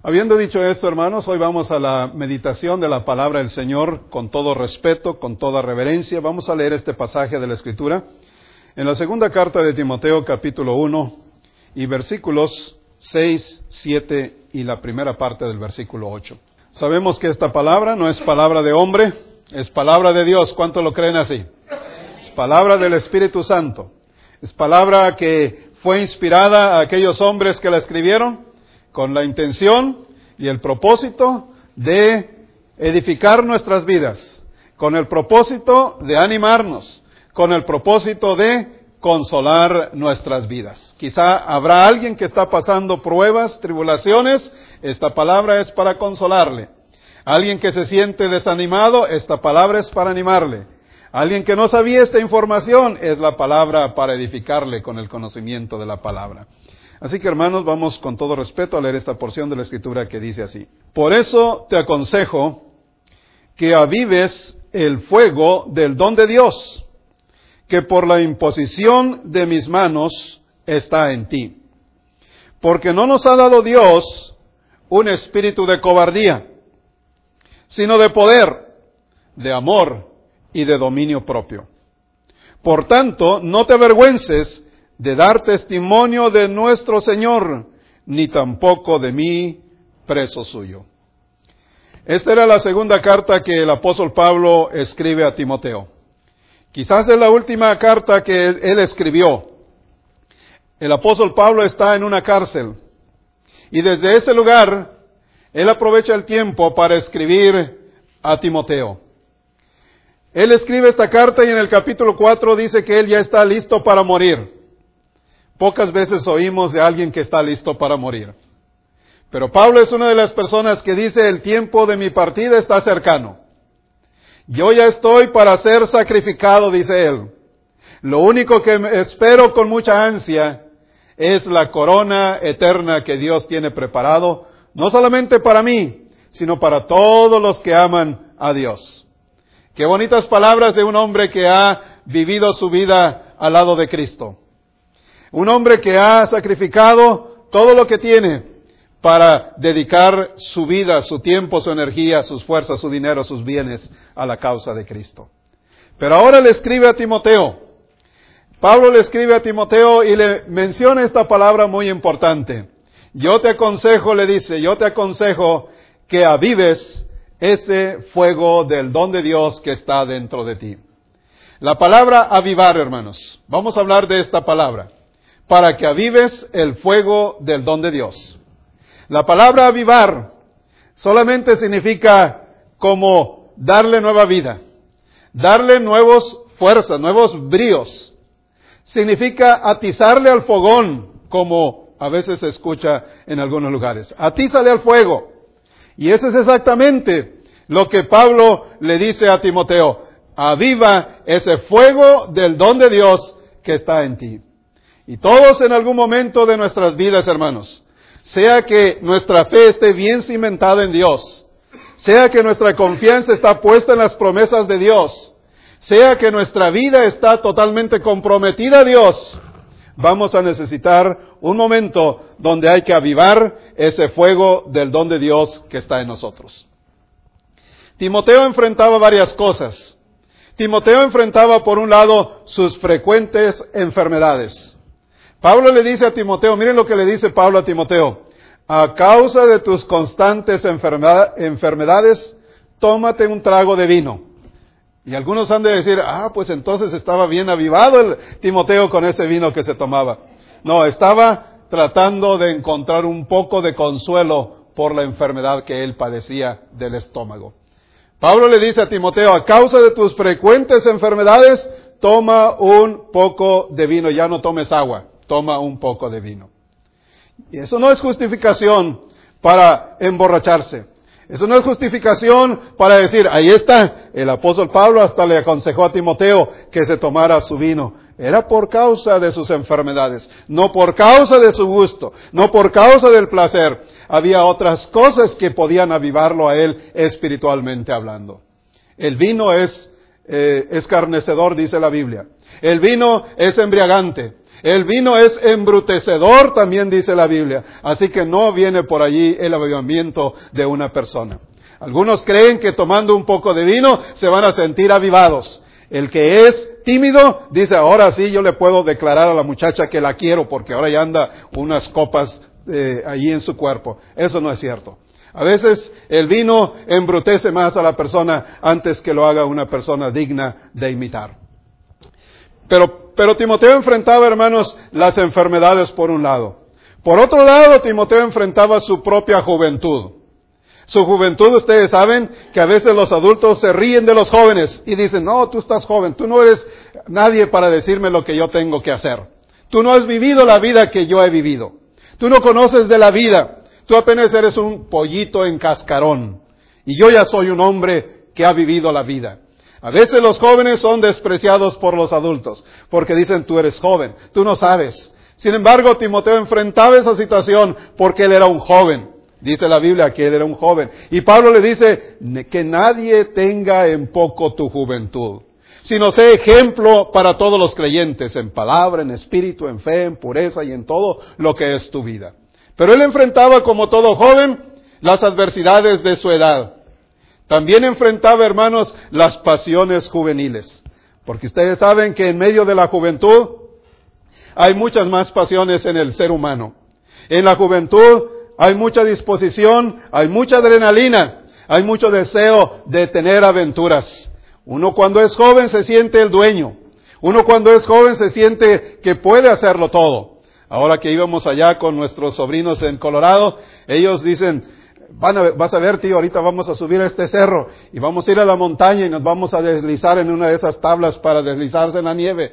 Habiendo 0.00 0.36
dicho 0.36 0.62
esto, 0.62 0.86
hermanos, 0.86 1.26
hoy 1.26 1.38
vamos 1.38 1.72
a 1.72 1.80
la 1.80 2.06
meditación 2.14 2.80
de 2.80 2.88
la 2.88 3.04
palabra 3.04 3.40
del 3.40 3.50
Señor 3.50 4.08
con 4.10 4.30
todo 4.30 4.54
respeto, 4.54 5.18
con 5.18 5.38
toda 5.38 5.60
reverencia. 5.60 6.20
Vamos 6.20 6.48
a 6.48 6.54
leer 6.54 6.72
este 6.72 6.94
pasaje 6.94 7.40
de 7.40 7.46
la 7.48 7.54
Escritura 7.54 8.04
en 8.76 8.86
la 8.86 8.94
segunda 8.94 9.28
carta 9.30 9.60
de 9.60 9.74
Timoteo, 9.74 10.24
capítulo 10.24 10.76
1, 10.76 11.16
y 11.74 11.86
versículos 11.86 12.76
6, 12.98 13.64
7 13.68 14.36
y 14.52 14.62
la 14.62 14.80
primera 14.80 15.18
parte 15.18 15.44
del 15.46 15.58
versículo 15.58 16.08
8. 16.10 16.38
Sabemos 16.70 17.18
que 17.18 17.26
esta 17.26 17.50
palabra 17.50 17.96
no 17.96 18.08
es 18.08 18.20
palabra 18.20 18.62
de 18.62 18.72
hombre, 18.72 19.14
es 19.50 19.68
palabra 19.68 20.12
de 20.12 20.24
Dios. 20.24 20.54
¿Cuánto 20.54 20.80
lo 20.80 20.92
creen 20.92 21.16
así? 21.16 21.44
Es 22.20 22.30
palabra 22.30 22.76
del 22.76 22.92
Espíritu 22.92 23.42
Santo. 23.42 23.90
Es 24.40 24.52
palabra 24.52 25.16
que 25.16 25.70
fue 25.82 26.00
inspirada 26.00 26.76
a 26.76 26.82
aquellos 26.82 27.20
hombres 27.20 27.58
que 27.58 27.68
la 27.68 27.78
escribieron 27.78 28.46
con 28.92 29.14
la 29.14 29.24
intención 29.24 30.06
y 30.38 30.48
el 30.48 30.60
propósito 30.60 31.48
de 31.76 32.46
edificar 32.76 33.44
nuestras 33.44 33.84
vidas, 33.84 34.42
con 34.76 34.96
el 34.96 35.08
propósito 35.08 35.98
de 36.00 36.16
animarnos, 36.16 37.02
con 37.32 37.52
el 37.52 37.64
propósito 37.64 38.36
de 38.36 38.78
consolar 39.00 39.90
nuestras 39.94 40.48
vidas. 40.48 40.94
Quizá 40.98 41.36
habrá 41.36 41.86
alguien 41.86 42.16
que 42.16 42.24
está 42.24 42.48
pasando 42.48 43.02
pruebas, 43.02 43.60
tribulaciones, 43.60 44.52
esta 44.82 45.14
palabra 45.14 45.60
es 45.60 45.70
para 45.72 45.98
consolarle. 45.98 46.68
Alguien 47.24 47.58
que 47.58 47.72
se 47.72 47.84
siente 47.84 48.28
desanimado, 48.28 49.06
esta 49.06 49.40
palabra 49.40 49.80
es 49.80 49.90
para 49.90 50.10
animarle. 50.10 50.66
Alguien 51.12 51.44
que 51.44 51.56
no 51.56 51.68
sabía 51.68 52.02
esta 52.02 52.18
información, 52.18 52.98
es 53.00 53.18
la 53.18 53.36
palabra 53.36 53.94
para 53.94 54.14
edificarle 54.14 54.82
con 54.82 54.98
el 54.98 55.08
conocimiento 55.08 55.78
de 55.78 55.86
la 55.86 56.02
palabra. 56.02 56.46
Así 57.00 57.20
que 57.20 57.28
hermanos, 57.28 57.64
vamos 57.64 57.98
con 57.98 58.16
todo 58.16 58.34
respeto 58.34 58.76
a 58.76 58.80
leer 58.80 58.96
esta 58.96 59.16
porción 59.18 59.48
de 59.48 59.56
la 59.56 59.62
escritura 59.62 60.08
que 60.08 60.18
dice 60.18 60.42
así. 60.42 60.66
Por 60.92 61.12
eso 61.12 61.66
te 61.68 61.78
aconsejo 61.78 62.64
que 63.54 63.74
avives 63.74 64.56
el 64.72 65.00
fuego 65.00 65.66
del 65.68 65.96
don 65.96 66.14
de 66.16 66.26
Dios, 66.26 66.84
que 67.68 67.82
por 67.82 68.06
la 68.06 68.20
imposición 68.20 69.30
de 69.30 69.46
mis 69.46 69.68
manos 69.68 70.42
está 70.66 71.12
en 71.12 71.28
ti. 71.28 71.62
Porque 72.60 72.92
no 72.92 73.06
nos 73.06 73.26
ha 73.26 73.36
dado 73.36 73.62
Dios 73.62 74.36
un 74.88 75.08
espíritu 75.08 75.66
de 75.66 75.80
cobardía, 75.80 76.46
sino 77.68 77.98
de 77.98 78.10
poder, 78.10 78.74
de 79.36 79.52
amor 79.52 80.10
y 80.52 80.64
de 80.64 80.76
dominio 80.78 81.24
propio. 81.24 81.68
Por 82.62 82.86
tanto, 82.86 83.40
no 83.40 83.66
te 83.66 83.74
avergüences 83.74 84.64
de 84.98 85.14
dar 85.14 85.44
testimonio 85.44 86.28
de 86.28 86.48
nuestro 86.48 87.00
Señor, 87.00 87.66
ni 88.04 88.26
tampoco 88.28 88.98
de 88.98 89.12
mí, 89.12 89.60
preso 90.06 90.44
suyo. 90.44 90.84
Esta 92.04 92.32
era 92.32 92.46
la 92.46 92.58
segunda 92.58 93.00
carta 93.00 93.42
que 93.42 93.62
el 93.62 93.70
apóstol 93.70 94.12
Pablo 94.12 94.70
escribe 94.72 95.24
a 95.24 95.34
Timoteo. 95.34 95.88
Quizás 96.72 97.08
es 97.08 97.18
la 97.18 97.30
última 97.30 97.78
carta 97.78 98.22
que 98.22 98.48
él 98.48 98.78
escribió. 98.78 99.46
El 100.80 100.92
apóstol 100.92 101.34
Pablo 101.34 101.64
está 101.64 101.94
en 101.94 102.04
una 102.04 102.22
cárcel 102.22 102.74
y 103.70 103.82
desde 103.82 104.16
ese 104.16 104.32
lugar 104.32 104.98
él 105.52 105.68
aprovecha 105.68 106.14
el 106.14 106.24
tiempo 106.24 106.74
para 106.74 106.96
escribir 106.96 107.90
a 108.22 108.38
Timoteo. 108.38 109.00
Él 110.32 110.52
escribe 110.52 110.88
esta 110.88 111.08
carta 111.08 111.44
y 111.44 111.50
en 111.50 111.58
el 111.58 111.68
capítulo 111.68 112.16
4 112.16 112.56
dice 112.56 112.84
que 112.84 113.00
él 113.00 113.06
ya 113.06 113.18
está 113.18 113.44
listo 113.44 113.82
para 113.82 114.02
morir. 114.02 114.57
Pocas 115.58 115.92
veces 115.92 116.26
oímos 116.28 116.72
de 116.72 116.80
alguien 116.80 117.10
que 117.10 117.20
está 117.20 117.42
listo 117.42 117.76
para 117.76 117.96
morir. 117.96 118.32
Pero 119.28 119.50
Pablo 119.50 119.80
es 119.80 119.92
una 119.92 120.08
de 120.08 120.14
las 120.14 120.32
personas 120.32 120.82
que 120.82 120.94
dice 120.94 121.28
el 121.28 121.42
tiempo 121.42 121.84
de 121.84 121.96
mi 121.96 122.10
partida 122.10 122.56
está 122.56 122.80
cercano. 122.80 123.38
Yo 124.46 124.72
ya 124.72 124.86
estoy 124.86 125.26
para 125.26 125.56
ser 125.58 125.86
sacrificado, 125.86 126.70
dice 126.70 127.06
él. 127.06 127.30
Lo 128.00 128.20
único 128.20 128.62
que 128.62 128.80
espero 128.94 129.52
con 129.52 129.68
mucha 129.68 130.04
ansia 130.04 130.64
es 131.16 131.46
la 131.46 131.70
corona 131.70 132.38
eterna 132.40 133.02
que 133.02 133.18
Dios 133.18 133.48
tiene 133.48 133.72
preparado, 133.72 134.46
no 134.72 134.88
solamente 134.90 135.40
para 135.40 135.62
mí, 135.62 136.06
sino 136.30 136.60
para 136.60 136.86
todos 136.86 137.42
los 137.42 137.58
que 137.60 137.74
aman 137.74 138.32
a 138.38 138.52
Dios. 138.52 139.06
Qué 139.74 139.84
bonitas 139.84 140.26
palabras 140.28 140.76
de 140.76 140.84
un 140.84 140.94
hombre 140.96 141.28
que 141.28 141.46
ha 141.46 142.00
vivido 142.04 142.52
su 142.52 142.70
vida 142.70 143.34
al 143.38 143.52
lado 143.52 143.76
de 143.76 143.88
Cristo. 143.88 144.36
Un 145.30 145.48
hombre 145.48 145.80
que 145.80 145.98
ha 145.98 146.24
sacrificado 146.26 147.46
todo 147.50 147.74
lo 147.74 147.86
que 147.86 147.98
tiene 147.98 148.42
para 149.00 149.54
dedicar 149.58 150.32
su 150.36 150.66
vida, 150.66 151.00
su 151.02 151.20
tiempo, 151.20 151.60
su 151.60 151.70
energía, 151.70 152.22
sus 152.22 152.44
fuerzas, 152.44 152.80
su 152.80 152.90
dinero, 152.90 153.22
sus 153.22 153.44
bienes 153.44 153.90
a 154.14 154.26
la 154.26 154.36
causa 154.36 154.74
de 154.74 154.84
Cristo. 154.84 155.28
Pero 155.98 156.16
ahora 156.16 156.40
le 156.40 156.50
escribe 156.50 156.88
a 156.88 156.94
Timoteo. 156.94 157.60
Pablo 158.60 158.90
le 158.90 159.00
escribe 159.00 159.34
a 159.34 159.42
Timoteo 159.42 160.02
y 160.02 160.16
le 160.16 160.44
menciona 160.48 161.02
esta 161.02 161.28
palabra 161.28 161.66
muy 161.66 161.88
importante. 161.88 162.68
Yo 163.12 163.40
te 163.40 163.50
aconsejo, 163.50 164.14
le 164.14 164.26
dice, 164.26 164.60
yo 164.60 164.76
te 164.76 164.84
aconsejo 164.84 165.68
que 166.08 166.24
avives 166.24 167.06
ese 167.38 168.02
fuego 168.12 168.64
del 168.64 168.90
don 168.90 169.12
de 169.12 169.22
Dios 169.22 169.60
que 169.60 169.70
está 169.70 170.04
dentro 170.04 170.44
de 170.44 170.56
ti. 170.56 170.76
La 171.60 171.76
palabra 171.78 172.22
avivar, 172.22 172.76
hermanos. 172.76 173.40
Vamos 173.46 173.76
a 173.76 173.80
hablar 173.80 174.08
de 174.08 174.20
esta 174.20 174.44
palabra 174.44 174.88
para 175.48 175.76
que 175.76 175.86
avives 175.86 176.48
el 176.52 176.76
fuego 176.76 177.38
del 177.40 177.64
don 177.64 177.80
de 177.82 177.90
Dios. 177.90 178.38
La 179.08 179.24
palabra 179.24 179.66
avivar 179.66 180.32
solamente 180.94 181.56
significa 181.56 182.42
como 182.76 183.52
darle 183.56 184.00
nueva 184.00 184.26
vida, 184.26 184.60
darle 185.32 185.80
nuevos 185.80 186.42
fuerzas, 186.56 187.00
nuevos 187.00 187.48
bríos. 187.48 188.14
Significa 188.84 189.60
atizarle 189.64 190.30
al 190.30 190.42
fogón, 190.42 191.22
como 191.28 191.88
a 191.98 192.08
veces 192.08 192.40
se 192.40 192.48
escucha 192.48 193.04
en 193.26 193.40
algunos 193.40 193.72
lugares. 193.72 194.14
Atízale 194.16 194.70
al 194.70 194.80
fuego. 194.80 195.32
Y 195.96 196.10
eso 196.10 196.28
es 196.28 196.34
exactamente 196.34 197.38
lo 197.66 197.88
que 197.88 198.04
Pablo 198.04 198.66
le 198.80 198.98
dice 198.98 199.28
a 199.28 199.40
Timoteo. 199.40 200.06
Aviva 200.36 201.20
ese 201.26 201.58
fuego 201.58 202.26
del 202.28 202.56
don 202.56 202.78
de 202.78 202.88
Dios 202.88 203.36
que 203.62 203.72
está 203.72 204.04
en 204.04 204.16
ti. 204.16 204.40
Y 205.08 205.16
todos 205.16 205.62
en 205.62 205.72
algún 205.72 205.96
momento 205.96 206.44
de 206.44 206.58
nuestras 206.58 206.94
vidas, 206.94 207.26
hermanos, 207.26 207.82
sea 208.24 208.60
que 208.66 208.98
nuestra 209.00 209.46
fe 209.46 209.68
esté 209.68 209.94
bien 209.94 210.20
cimentada 210.20 210.84
en 210.84 210.92
Dios, 210.92 211.46
sea 211.96 212.28
que 212.28 212.42
nuestra 212.42 212.76
confianza 212.76 213.32
está 213.32 213.58
puesta 213.58 213.94
en 213.94 214.00
las 214.00 214.14
promesas 214.16 214.68
de 214.68 214.76
Dios, 214.76 215.34
sea 215.78 216.18
que 216.18 216.30
nuestra 216.30 216.68
vida 216.68 217.04
está 217.04 217.40
totalmente 217.40 218.02
comprometida 218.02 218.80
a 218.80 218.84
Dios, 218.84 219.40
vamos 219.96 220.34
a 220.34 220.42
necesitar 220.42 221.18
un 221.40 221.56
momento 221.56 222.20
donde 222.36 222.68
hay 222.68 222.82
que 222.82 222.92
avivar 222.92 223.56
ese 223.76 224.10
fuego 224.10 224.64
del 224.66 224.90
don 224.90 225.08
de 225.08 225.18
Dios 225.18 225.64
que 225.70 225.78
está 225.78 226.02
en 226.02 226.08
nosotros. 226.08 226.66
Timoteo 227.96 228.44
enfrentaba 228.44 228.98
varias 228.98 229.32
cosas. 229.32 229.96
Timoteo 230.56 231.00
enfrentaba, 231.00 231.64
por 231.64 231.78
un 231.78 231.88
lado, 231.88 232.42
sus 232.44 232.76
frecuentes 232.76 233.66
enfermedades. 233.72 234.77
Pablo 235.40 235.70
le 235.70 235.84
dice 235.84 236.04
a 236.04 236.12
Timoteo, 236.12 236.56
miren 236.56 236.74
lo 236.74 236.84
que 236.84 236.96
le 236.96 237.04
dice 237.04 237.30
Pablo 237.30 237.60
a 237.60 237.64
Timoteo, 237.64 238.22
a 238.66 238.92
causa 238.94 239.46
de 239.46 239.60
tus 239.60 239.84
constantes 239.84 240.64
enfermedades, 240.64 242.36
tómate 242.80 243.26
un 243.26 243.40
trago 243.40 243.76
de 243.76 243.86
vino. 243.86 244.20
Y 245.04 245.14
algunos 245.14 245.50
han 245.50 245.62
de 245.62 245.76
decir, 245.76 246.02
ah, 246.04 246.32
pues 246.34 246.50
entonces 246.50 246.92
estaba 246.92 247.26
bien 247.26 247.48
avivado 247.48 248.00
el 248.00 248.16
Timoteo 248.40 248.90
con 248.90 249.04
ese 249.04 249.26
vino 249.26 249.52
que 249.52 249.62
se 249.62 249.74
tomaba. 249.74 250.18
No, 250.64 250.84
estaba 250.84 251.60
tratando 251.70 252.36
de 252.36 252.50
encontrar 252.50 253.04
un 253.06 253.26
poco 253.26 253.62
de 253.62 253.74
consuelo 253.74 254.66
por 254.74 254.94
la 254.94 255.02
enfermedad 255.02 255.62
que 255.62 255.84
él 255.84 255.96
padecía 255.96 256.62
del 256.72 256.96
estómago. 256.96 257.54
Pablo 258.18 258.48
le 258.48 258.58
dice 258.58 258.82
a 258.82 258.88
Timoteo, 258.88 259.32
a 259.32 259.44
causa 259.44 259.80
de 259.80 259.92
tus 259.92 260.14
frecuentes 260.16 260.84
enfermedades, 260.86 261.70
toma 262.00 262.58
un 262.58 263.12
poco 263.12 263.68
de 263.70 263.86
vino, 263.86 264.10
ya 264.10 264.26
no 264.26 264.40
tomes 264.40 264.72
agua 264.72 265.04
toma 265.28 265.60
un 265.60 265.78
poco 265.78 266.10
de 266.10 266.20
vino. 266.20 266.50
Y 267.52 267.58
eso 267.58 267.78
no 267.78 267.92
es 267.92 268.00
justificación 268.00 269.00
para 269.40 269.96
emborracharse. 270.00 270.86
Eso 271.28 271.46
no 271.46 271.56
es 271.56 271.62
justificación 271.62 272.58
para 272.78 272.96
decir, 272.96 273.28
ahí 273.30 273.48
está, 273.48 274.08
el 274.14 274.30
apóstol 274.30 274.70
Pablo 274.70 275.02
hasta 275.02 275.26
le 275.26 275.36
aconsejó 275.36 275.84
a 275.84 275.92
Timoteo 275.92 276.48
que 276.72 276.86
se 276.86 276.96
tomara 276.96 277.40
su 277.42 277.58
vino. 277.58 277.94
Era 278.16 278.48
por 278.48 278.68
causa 278.68 279.18
de 279.20 279.30
sus 279.30 279.50
enfermedades, 279.50 280.28
no 280.48 280.72
por 280.72 280.94
causa 280.94 281.38
de 281.38 281.52
su 281.52 281.66
gusto, 281.66 282.12
no 282.32 282.50
por 282.50 282.72
causa 282.72 283.10
del 283.10 283.28
placer. 283.28 283.82
Había 284.08 284.44
otras 284.44 284.86
cosas 284.88 285.36
que 285.36 285.50
podían 285.50 285.92
avivarlo 285.92 286.48
a 286.48 286.56
él 286.56 286.90
espiritualmente 286.94 287.92
hablando. 287.92 288.40
El 288.96 289.16
vino 289.16 289.52
es 289.52 289.92
eh, 290.26 290.66
escarnecedor, 290.70 291.54
dice 291.54 291.78
la 291.78 291.90
Biblia. 291.90 292.26
El 292.60 292.80
vino 292.80 293.24
es 293.36 293.56
embriagante. 293.58 294.34
El 294.62 294.84
vino 294.84 295.16
es 295.16 295.38
embrutecedor, 295.42 296.54
también 296.54 296.90
dice 296.90 297.14
la 297.14 297.26
Biblia. 297.26 297.64
Así 297.82 298.08
que 298.08 298.24
no 298.24 298.52
viene 298.52 298.82
por 298.84 299.02
allí 299.02 299.36
el 299.38 299.54
avivamiento 299.54 300.34
de 300.52 300.66
una 300.66 300.92
persona. 300.92 301.38
Algunos 301.80 302.22
creen 302.22 302.58
que 302.58 302.72
tomando 302.72 303.14
un 303.14 303.24
poco 303.24 303.54
de 303.54 303.64
vino 303.64 304.00
se 304.14 304.28
van 304.28 304.44
a 304.44 304.52
sentir 304.52 304.90
avivados. 304.90 305.62
El 305.90 306.10
que 306.10 306.46
es 306.46 306.82
tímido 306.84 307.46
dice, 307.50 307.76
ahora 307.76 308.10
sí 308.12 308.30
yo 308.30 308.42
le 308.42 308.52
puedo 308.52 308.82
declarar 308.82 309.28
a 309.28 309.34
la 309.34 309.42
muchacha 309.42 309.86
que 309.88 310.00
la 310.00 310.14
quiero 310.14 310.48
porque 310.48 310.74
ahora 310.74 310.88
ya 310.88 311.02
anda 311.02 311.48
unas 311.56 311.88
copas 311.88 312.42
eh, 312.66 313.02
allí 313.06 313.30
en 313.30 313.40
su 313.40 313.56
cuerpo. 313.56 313.98
Eso 314.16 314.40
no 314.40 314.50
es 314.50 314.58
cierto. 314.58 314.98
A 315.32 315.44
veces 315.44 315.92
el 316.08 316.26
vino 316.26 316.74
embrutece 316.86 317.52
más 317.52 317.76
a 317.76 317.82
la 317.82 317.94
persona 317.94 318.58
antes 318.60 319.00
que 319.00 319.14
lo 319.14 319.26
haga 319.26 319.44
una 319.44 319.68
persona 319.68 320.10
digna 320.10 320.70
de 320.72 320.90
imitar. 320.90 321.36
Pero, 322.68 323.07
pero 323.18 323.36
Timoteo 323.36 323.74
enfrentaba, 323.74 324.28
hermanos, 324.28 324.78
las 324.92 325.18
enfermedades 325.18 325.90
por 325.90 326.08
un 326.08 326.22
lado. 326.22 326.68
Por 327.02 327.18
otro 327.18 327.42
lado, 327.42 327.80
Timoteo 327.80 328.20
enfrentaba 328.20 328.78
su 328.78 329.02
propia 329.02 329.42
juventud. 329.42 330.12
Su 330.86 331.04
juventud, 331.04 331.52
ustedes 331.52 331.90
saben 331.90 332.30
que 332.52 332.60
a 332.60 332.66
veces 332.66 332.94
los 332.94 333.10
adultos 333.10 333.58
se 333.58 333.72
ríen 333.72 334.06
de 334.06 334.14
los 334.14 334.30
jóvenes 334.30 334.84
y 334.86 334.94
dicen, 334.94 335.24
no, 335.24 335.50
tú 335.50 335.58
estás 335.58 335.84
joven, 335.84 336.14
tú 336.14 336.28
no 336.28 336.40
eres 336.40 336.64
nadie 337.08 337.48
para 337.48 337.70
decirme 337.70 338.08
lo 338.08 338.22
que 338.22 338.36
yo 338.36 338.50
tengo 338.50 338.80
que 338.82 338.92
hacer. 338.92 339.20
Tú 339.68 339.82
no 339.82 339.94
has 339.94 340.06
vivido 340.06 340.46
la 340.46 340.60
vida 340.60 340.88
que 340.88 341.08
yo 341.08 341.20
he 341.20 341.28
vivido. 341.28 341.72
Tú 342.18 342.28
no 342.28 342.40
conoces 342.40 342.86
de 342.86 342.98
la 342.98 343.10
vida. 343.10 343.62
Tú 343.86 343.96
apenas 343.96 344.32
eres 344.32 344.56
un 344.56 344.88
pollito 344.88 345.44
en 345.44 345.58
cascarón. 345.58 346.40
Y 346.86 346.96
yo 346.96 347.10
ya 347.10 347.24
soy 347.24 347.50
un 347.50 347.60
hombre 347.60 348.26
que 348.32 348.46
ha 348.46 348.52
vivido 348.52 348.92
la 348.92 349.02
vida. 349.02 349.40
A 349.80 349.90
veces 349.90 350.20
los 350.20 350.38
jóvenes 350.38 350.80
son 350.80 351.00
despreciados 351.00 351.76
por 351.76 351.94
los 351.94 352.12
adultos, 352.12 352.64
porque 352.90 353.14
dicen 353.14 353.44
tú 353.44 353.58
eres 353.58 353.80
joven, 353.80 354.14
tú 354.32 354.44
no 354.44 354.56
sabes. 354.56 355.14
Sin 355.36 355.54
embargo, 355.54 355.96
Timoteo 355.96 356.36
enfrentaba 356.36 356.96
esa 356.96 357.14
situación 357.14 357.76
porque 357.96 358.24
él 358.24 358.32
era 358.32 358.46
un 358.46 358.58
joven. 358.58 359.10
Dice 359.40 359.68
la 359.68 359.78
Biblia 359.78 360.12
que 360.12 360.26
él 360.26 360.34
era 360.34 360.44
un 360.44 360.54
joven. 360.54 360.90
Y 361.10 361.20
Pablo 361.20 361.52
le 361.52 361.60
dice 361.60 362.18
que 362.50 362.64
nadie 362.64 363.26
tenga 363.26 363.86
en 363.86 364.08
poco 364.08 364.54
tu 364.54 364.68
juventud, 364.68 365.42
sino 365.82 366.10
sé 366.10 366.32
ejemplo 366.32 367.12
para 367.12 367.38
todos 367.38 367.58
los 367.58 367.72
creyentes, 367.74 368.34
en 368.34 368.50
palabra, 368.50 369.02
en 369.02 369.12
espíritu, 369.12 369.68
en 369.68 369.78
fe, 369.78 370.02
en 370.02 370.16
pureza 370.16 370.64
y 370.64 370.72
en 370.72 370.84
todo 370.84 371.20
lo 371.36 371.54
que 371.54 371.76
es 371.76 371.88
tu 371.90 372.02
vida. 372.02 372.34
Pero 372.74 372.92
él 372.92 373.02
enfrentaba, 373.02 373.62
como 373.62 373.88
todo 373.88 374.16
joven, 374.16 374.60
las 375.00 375.22
adversidades 375.22 376.02
de 376.02 376.16
su 376.16 376.32
edad. 376.32 376.77
También 377.48 377.82
enfrentaba, 377.84 378.46
hermanos, 378.46 378.94
las 379.10 379.38
pasiones 379.38 380.08
juveniles. 380.08 380.84
Porque 381.24 381.46
ustedes 381.46 381.78
saben 381.78 382.14
que 382.14 382.28
en 382.28 382.38
medio 382.38 382.64
de 382.64 382.74
la 382.74 382.86
juventud 382.86 383.48
hay 384.54 384.74
muchas 384.74 385.08
más 385.08 385.32
pasiones 385.32 385.84
en 385.86 385.96
el 385.96 386.14
ser 386.14 386.30
humano. 386.30 386.74
En 387.28 387.44
la 387.44 387.56
juventud 387.56 388.24
hay 388.58 388.74
mucha 388.74 389.02
disposición, 389.04 390.00
hay 390.10 390.28
mucha 390.28 390.58
adrenalina, 390.58 391.46
hay 391.68 391.82
mucho 391.82 392.10
deseo 392.10 392.82
de 392.86 393.06
tener 393.06 393.44
aventuras. 393.44 394.30
Uno 394.64 394.94
cuando 394.94 395.20
es 395.20 395.34
joven 395.34 395.68
se 395.68 395.82
siente 395.84 396.20
el 396.20 396.30
dueño. 396.30 396.76
Uno 397.20 397.44
cuando 397.44 397.72
es 397.72 397.86
joven 397.86 398.16
se 398.16 398.30
siente 398.30 398.98
que 399.02 399.14
puede 399.14 399.48
hacerlo 399.48 399.90
todo. 399.90 400.38
Ahora 400.68 400.98
que 400.98 401.10
íbamos 401.10 401.46
allá 401.46 401.78
con 401.78 401.96
nuestros 401.96 402.34
sobrinos 402.34 402.82
en 402.82 402.98
Colorado, 402.98 403.58
ellos 403.86 404.22
dicen, 404.22 404.64
Van 405.10 405.38
a, 405.38 405.50
vas 405.52 405.72
a 405.72 405.78
ver, 405.78 405.98
tío, 405.98 406.16
ahorita 406.16 406.40
vamos 406.40 406.68
a 406.68 406.74
subir 406.74 407.00
a 407.00 407.06
este 407.06 407.28
cerro 407.28 407.68
y 407.92 407.98
vamos 407.98 408.28
a 408.28 408.32
ir 408.32 408.40
a 408.40 408.44
la 408.44 408.56
montaña 408.56 409.06
y 409.06 409.10
nos 409.10 409.22
vamos 409.22 409.54
a 409.54 409.62
deslizar 409.62 410.18
en 410.18 410.30
una 410.30 410.48
de 410.48 410.54
esas 410.54 410.80
tablas 410.80 411.18
para 411.18 411.42
deslizarse 411.42 411.98
en 411.98 412.04
la 412.04 412.14
nieve. 412.14 412.52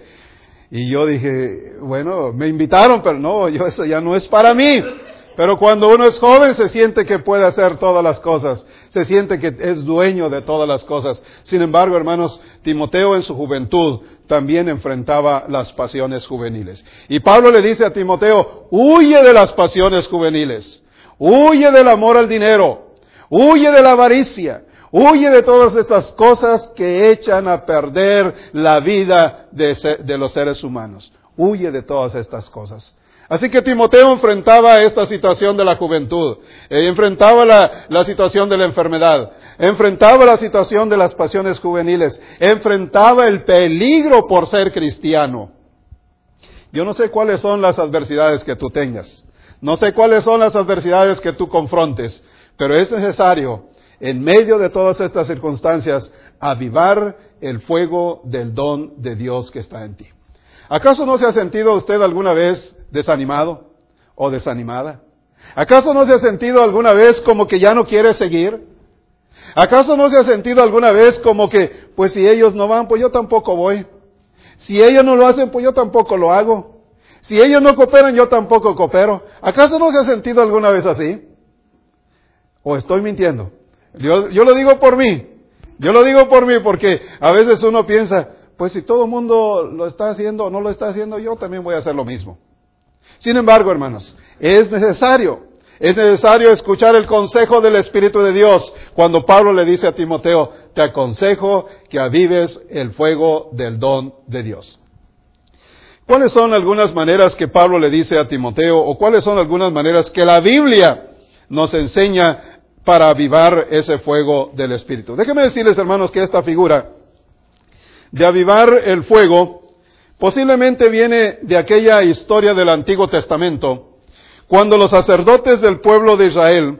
Y 0.71 0.89
yo 0.89 1.05
dije, 1.05 1.73
bueno, 1.81 2.31
me 2.33 2.47
invitaron, 2.47 3.01
pero 3.01 3.19
no, 3.19 3.49
yo 3.49 3.65
eso 3.65 3.85
ya 3.85 3.99
no 4.01 4.15
es 4.15 4.27
para 4.27 4.53
mí. 4.53 4.81
Pero 5.35 5.57
cuando 5.57 5.89
uno 5.89 6.05
es 6.05 6.17
joven 6.17 6.53
se 6.53 6.69
siente 6.69 7.05
que 7.05 7.19
puede 7.19 7.45
hacer 7.45 7.77
todas 7.77 8.01
las 8.03 8.21
cosas, 8.21 8.65
se 8.89 9.03
siente 9.03 9.37
que 9.37 9.53
es 9.59 9.83
dueño 9.83 10.29
de 10.29 10.41
todas 10.41 10.67
las 10.67 10.85
cosas. 10.85 11.23
Sin 11.43 11.61
embargo, 11.61 11.97
hermanos, 11.97 12.41
Timoteo 12.61 13.15
en 13.15 13.21
su 13.21 13.35
juventud 13.35 13.99
también 14.27 14.69
enfrentaba 14.69 15.45
las 15.49 15.73
pasiones 15.73 16.25
juveniles. 16.25 16.85
Y 17.09 17.19
Pablo 17.19 17.51
le 17.51 17.61
dice 17.61 17.85
a 17.85 17.91
Timoteo, 17.91 18.67
huye 18.71 19.21
de 19.21 19.33
las 19.33 19.51
pasiones 19.51 20.07
juveniles, 20.07 20.84
huye 21.17 21.71
del 21.71 21.87
amor 21.87 22.17
al 22.17 22.29
dinero, 22.29 22.91
huye 23.29 23.71
de 23.71 23.81
la 23.81 23.91
avaricia, 23.91 24.63
huye 24.91 25.29
de 25.29 25.43
todas 25.43 25.75
estas 25.75 26.11
cosas 26.13 26.67
que 26.75 27.11
echan 27.11 27.47
a 27.47 27.65
perder 27.65 28.33
la 28.53 28.79
vida 28.79 29.47
de, 29.51 29.75
de 30.03 30.17
los 30.17 30.31
seres 30.31 30.63
humanos. 30.63 31.11
Huye 31.37 31.69
de 31.69 31.81
todas 31.81 32.15
estas 32.15 32.49
cosas. 32.49 32.95
Así 33.27 33.49
que 33.49 33.61
Timoteo 33.61 34.11
enfrentaba 34.11 34.81
esta 34.83 35.05
situación 35.05 35.57
de 35.57 35.65
la 35.65 35.77
juventud, 35.77 36.37
eh, 36.69 36.87
enfrentaba 36.87 37.43
la, 37.43 37.85
la, 37.89 38.03
situación 38.03 38.47
de 38.49 38.57
la 38.57 38.65
enfermedad, 38.65 39.31
enfrentaba 39.57 40.25
la 40.25 40.37
situación 40.37 40.89
de 40.89 40.97
las 40.97 41.15
pasiones 41.15 41.59
juveniles, 41.59 42.21
enfrentaba 42.39 43.25
el 43.25 43.43
peligro 43.43 44.27
por 44.27 44.45
ser 44.45 44.71
cristiano. 44.71 45.51
Yo 46.71 46.85
no 46.85 46.93
sé 46.93 47.09
cuáles 47.09 47.41
son 47.41 47.61
las 47.61 47.79
adversidades 47.79 48.43
que 48.43 48.55
tú 48.55 48.69
tengas, 48.69 49.24
no 49.65 49.77
sé 49.77 49.93
cuáles 49.93 50.23
son 50.23 50.41
las 50.41 50.55
adversidades 50.55 51.19
que 51.19 51.33
tú 51.33 51.49
confrontes, 51.49 52.23
pero 52.55 52.75
es 52.75 52.91
necesario, 52.91 53.63
en 53.99 54.23
medio 54.23 54.59
de 54.59 54.69
todas 54.69 55.01
estas 55.01 55.25
circunstancias, 55.25 56.13
avivar 56.39 57.17
el 57.41 57.59
fuego 57.61 58.21
del 58.25 58.53
don 58.53 59.01
de 59.01 59.15
Dios 59.15 59.49
que 59.49 59.57
está 59.57 59.83
en 59.83 59.95
ti. 59.95 60.05
¿Acaso 60.69 61.03
no 61.07 61.17
se 61.17 61.25
ha 61.25 61.31
sentido 61.31 61.73
usted 61.73 61.99
alguna 61.99 62.33
vez 62.33 62.77
desanimado 62.91 63.71
o 64.13 64.29
desanimada? 64.29 65.01
¿Acaso 65.55 65.95
no 65.95 66.05
se 66.05 66.13
ha 66.13 66.19
sentido 66.19 66.61
alguna 66.61 66.93
vez 66.93 67.19
como 67.21 67.47
que 67.47 67.59
ya 67.59 67.73
no 67.73 67.85
quiere 67.85 68.13
seguir? 68.13 68.67
¿Acaso 69.55 69.97
no 69.97 70.11
se 70.11 70.19
ha 70.19 70.23
sentido 70.25 70.61
alguna 70.61 70.91
vez 70.91 71.17
como 71.17 71.49
que, 71.49 71.89
pues 71.95 72.11
si 72.11 72.27
ellos 72.27 72.53
no 72.53 72.67
van, 72.67 72.87
pues 72.87 73.01
yo 73.01 73.09
tampoco 73.09 73.55
voy? 73.55 73.83
Si 74.57 74.79
ellos 74.79 75.03
no 75.03 75.15
lo 75.15 75.25
hacen, 75.25 75.49
pues 75.49 75.65
yo 75.65 75.73
tampoco 75.73 76.17
lo 76.17 76.31
hago. 76.31 76.74
Si 77.27 77.41
ellos 77.41 77.59
no 77.59 77.75
cooperan, 77.75 78.15
yo 78.15 78.27
tampoco 78.27 78.75
coopero. 78.75 79.23
¿Acaso 79.41 79.79
no 79.79 79.91
se 79.91 79.97
ha 79.97 80.03
sentido 80.03 80.41
alguna 80.41 80.69
vez 80.69 80.85
así? 80.85 81.27
¿O 82.61 82.77
estoy 82.77 83.01
mintiendo? 83.01 83.51
Yo, 83.95 84.27
lo 84.27 84.53
digo 84.53 84.77
por 84.79 84.95
mí. 84.95 85.27
Yo 85.79 85.91
lo 85.91 86.03
digo 86.03 86.29
por 86.29 86.45
mí 86.45 86.59
porque 86.63 87.01
a 87.19 87.31
veces 87.31 87.63
uno 87.63 87.83
piensa, 87.85 88.29
pues 88.57 88.73
si 88.73 88.83
todo 88.83 89.05
el 89.05 89.09
mundo 89.09 89.63
lo 89.63 89.87
está 89.87 90.09
haciendo 90.09 90.45
o 90.45 90.49
no 90.51 90.61
lo 90.61 90.69
está 90.69 90.87
haciendo, 90.87 91.17
yo 91.17 91.35
también 91.35 91.63
voy 91.63 91.73
a 91.73 91.79
hacer 91.79 91.95
lo 91.95 92.05
mismo. 92.05 92.37
Sin 93.17 93.35
embargo, 93.37 93.71
hermanos, 93.71 94.15
es 94.39 94.71
necesario, 94.71 95.47
es 95.79 95.97
necesario 95.97 96.51
escuchar 96.51 96.95
el 96.95 97.07
consejo 97.07 97.59
del 97.59 97.75
Espíritu 97.75 98.21
de 98.21 98.33
Dios 98.33 98.71
cuando 98.93 99.25
Pablo 99.25 99.51
le 99.51 99.65
dice 99.65 99.87
a 99.87 99.95
Timoteo, 99.95 100.51
te 100.75 100.83
aconsejo 100.83 101.65
que 101.89 101.99
avives 101.99 102.61
el 102.69 102.93
fuego 102.93 103.49
del 103.51 103.79
don 103.79 104.13
de 104.27 104.43
Dios. 104.43 104.79
¿Cuáles 106.05 106.31
son 106.31 106.53
algunas 106.53 106.93
maneras 106.93 107.35
que 107.35 107.47
Pablo 107.47 107.79
le 107.79 107.89
dice 107.89 108.19
a 108.19 108.27
Timoteo 108.27 108.77
o 108.77 108.95
cuáles 108.95 109.23
son 109.23 109.39
algunas 109.39 109.71
maneras 109.71 110.11
que 110.11 110.23
la 110.23 110.39
Biblia 110.39 111.07
nos 111.49 111.73
enseña 111.73 112.61
para 112.83 113.09
avivar 113.09 113.67
ese 113.71 113.97
fuego 113.97 114.51
del 114.53 114.73
Espíritu? 114.73 115.15
Déjenme 115.15 115.41
decirles, 115.41 115.79
hermanos, 115.79 116.11
que 116.11 116.21
esta 116.21 116.43
figura 116.43 116.91
de 118.11 118.23
avivar 118.23 118.71
el 118.85 119.03
fuego 119.05 119.67
posiblemente 120.19 120.89
viene 120.89 121.39
de 121.41 121.57
aquella 121.57 122.03
historia 122.03 122.53
del 122.53 122.69
Antiguo 122.69 123.07
Testamento, 123.07 123.97
cuando 124.47 124.77
los 124.77 124.91
sacerdotes 124.91 125.59
del 125.61 125.79
pueblo 125.79 126.17
de 126.17 126.27
Israel 126.27 126.79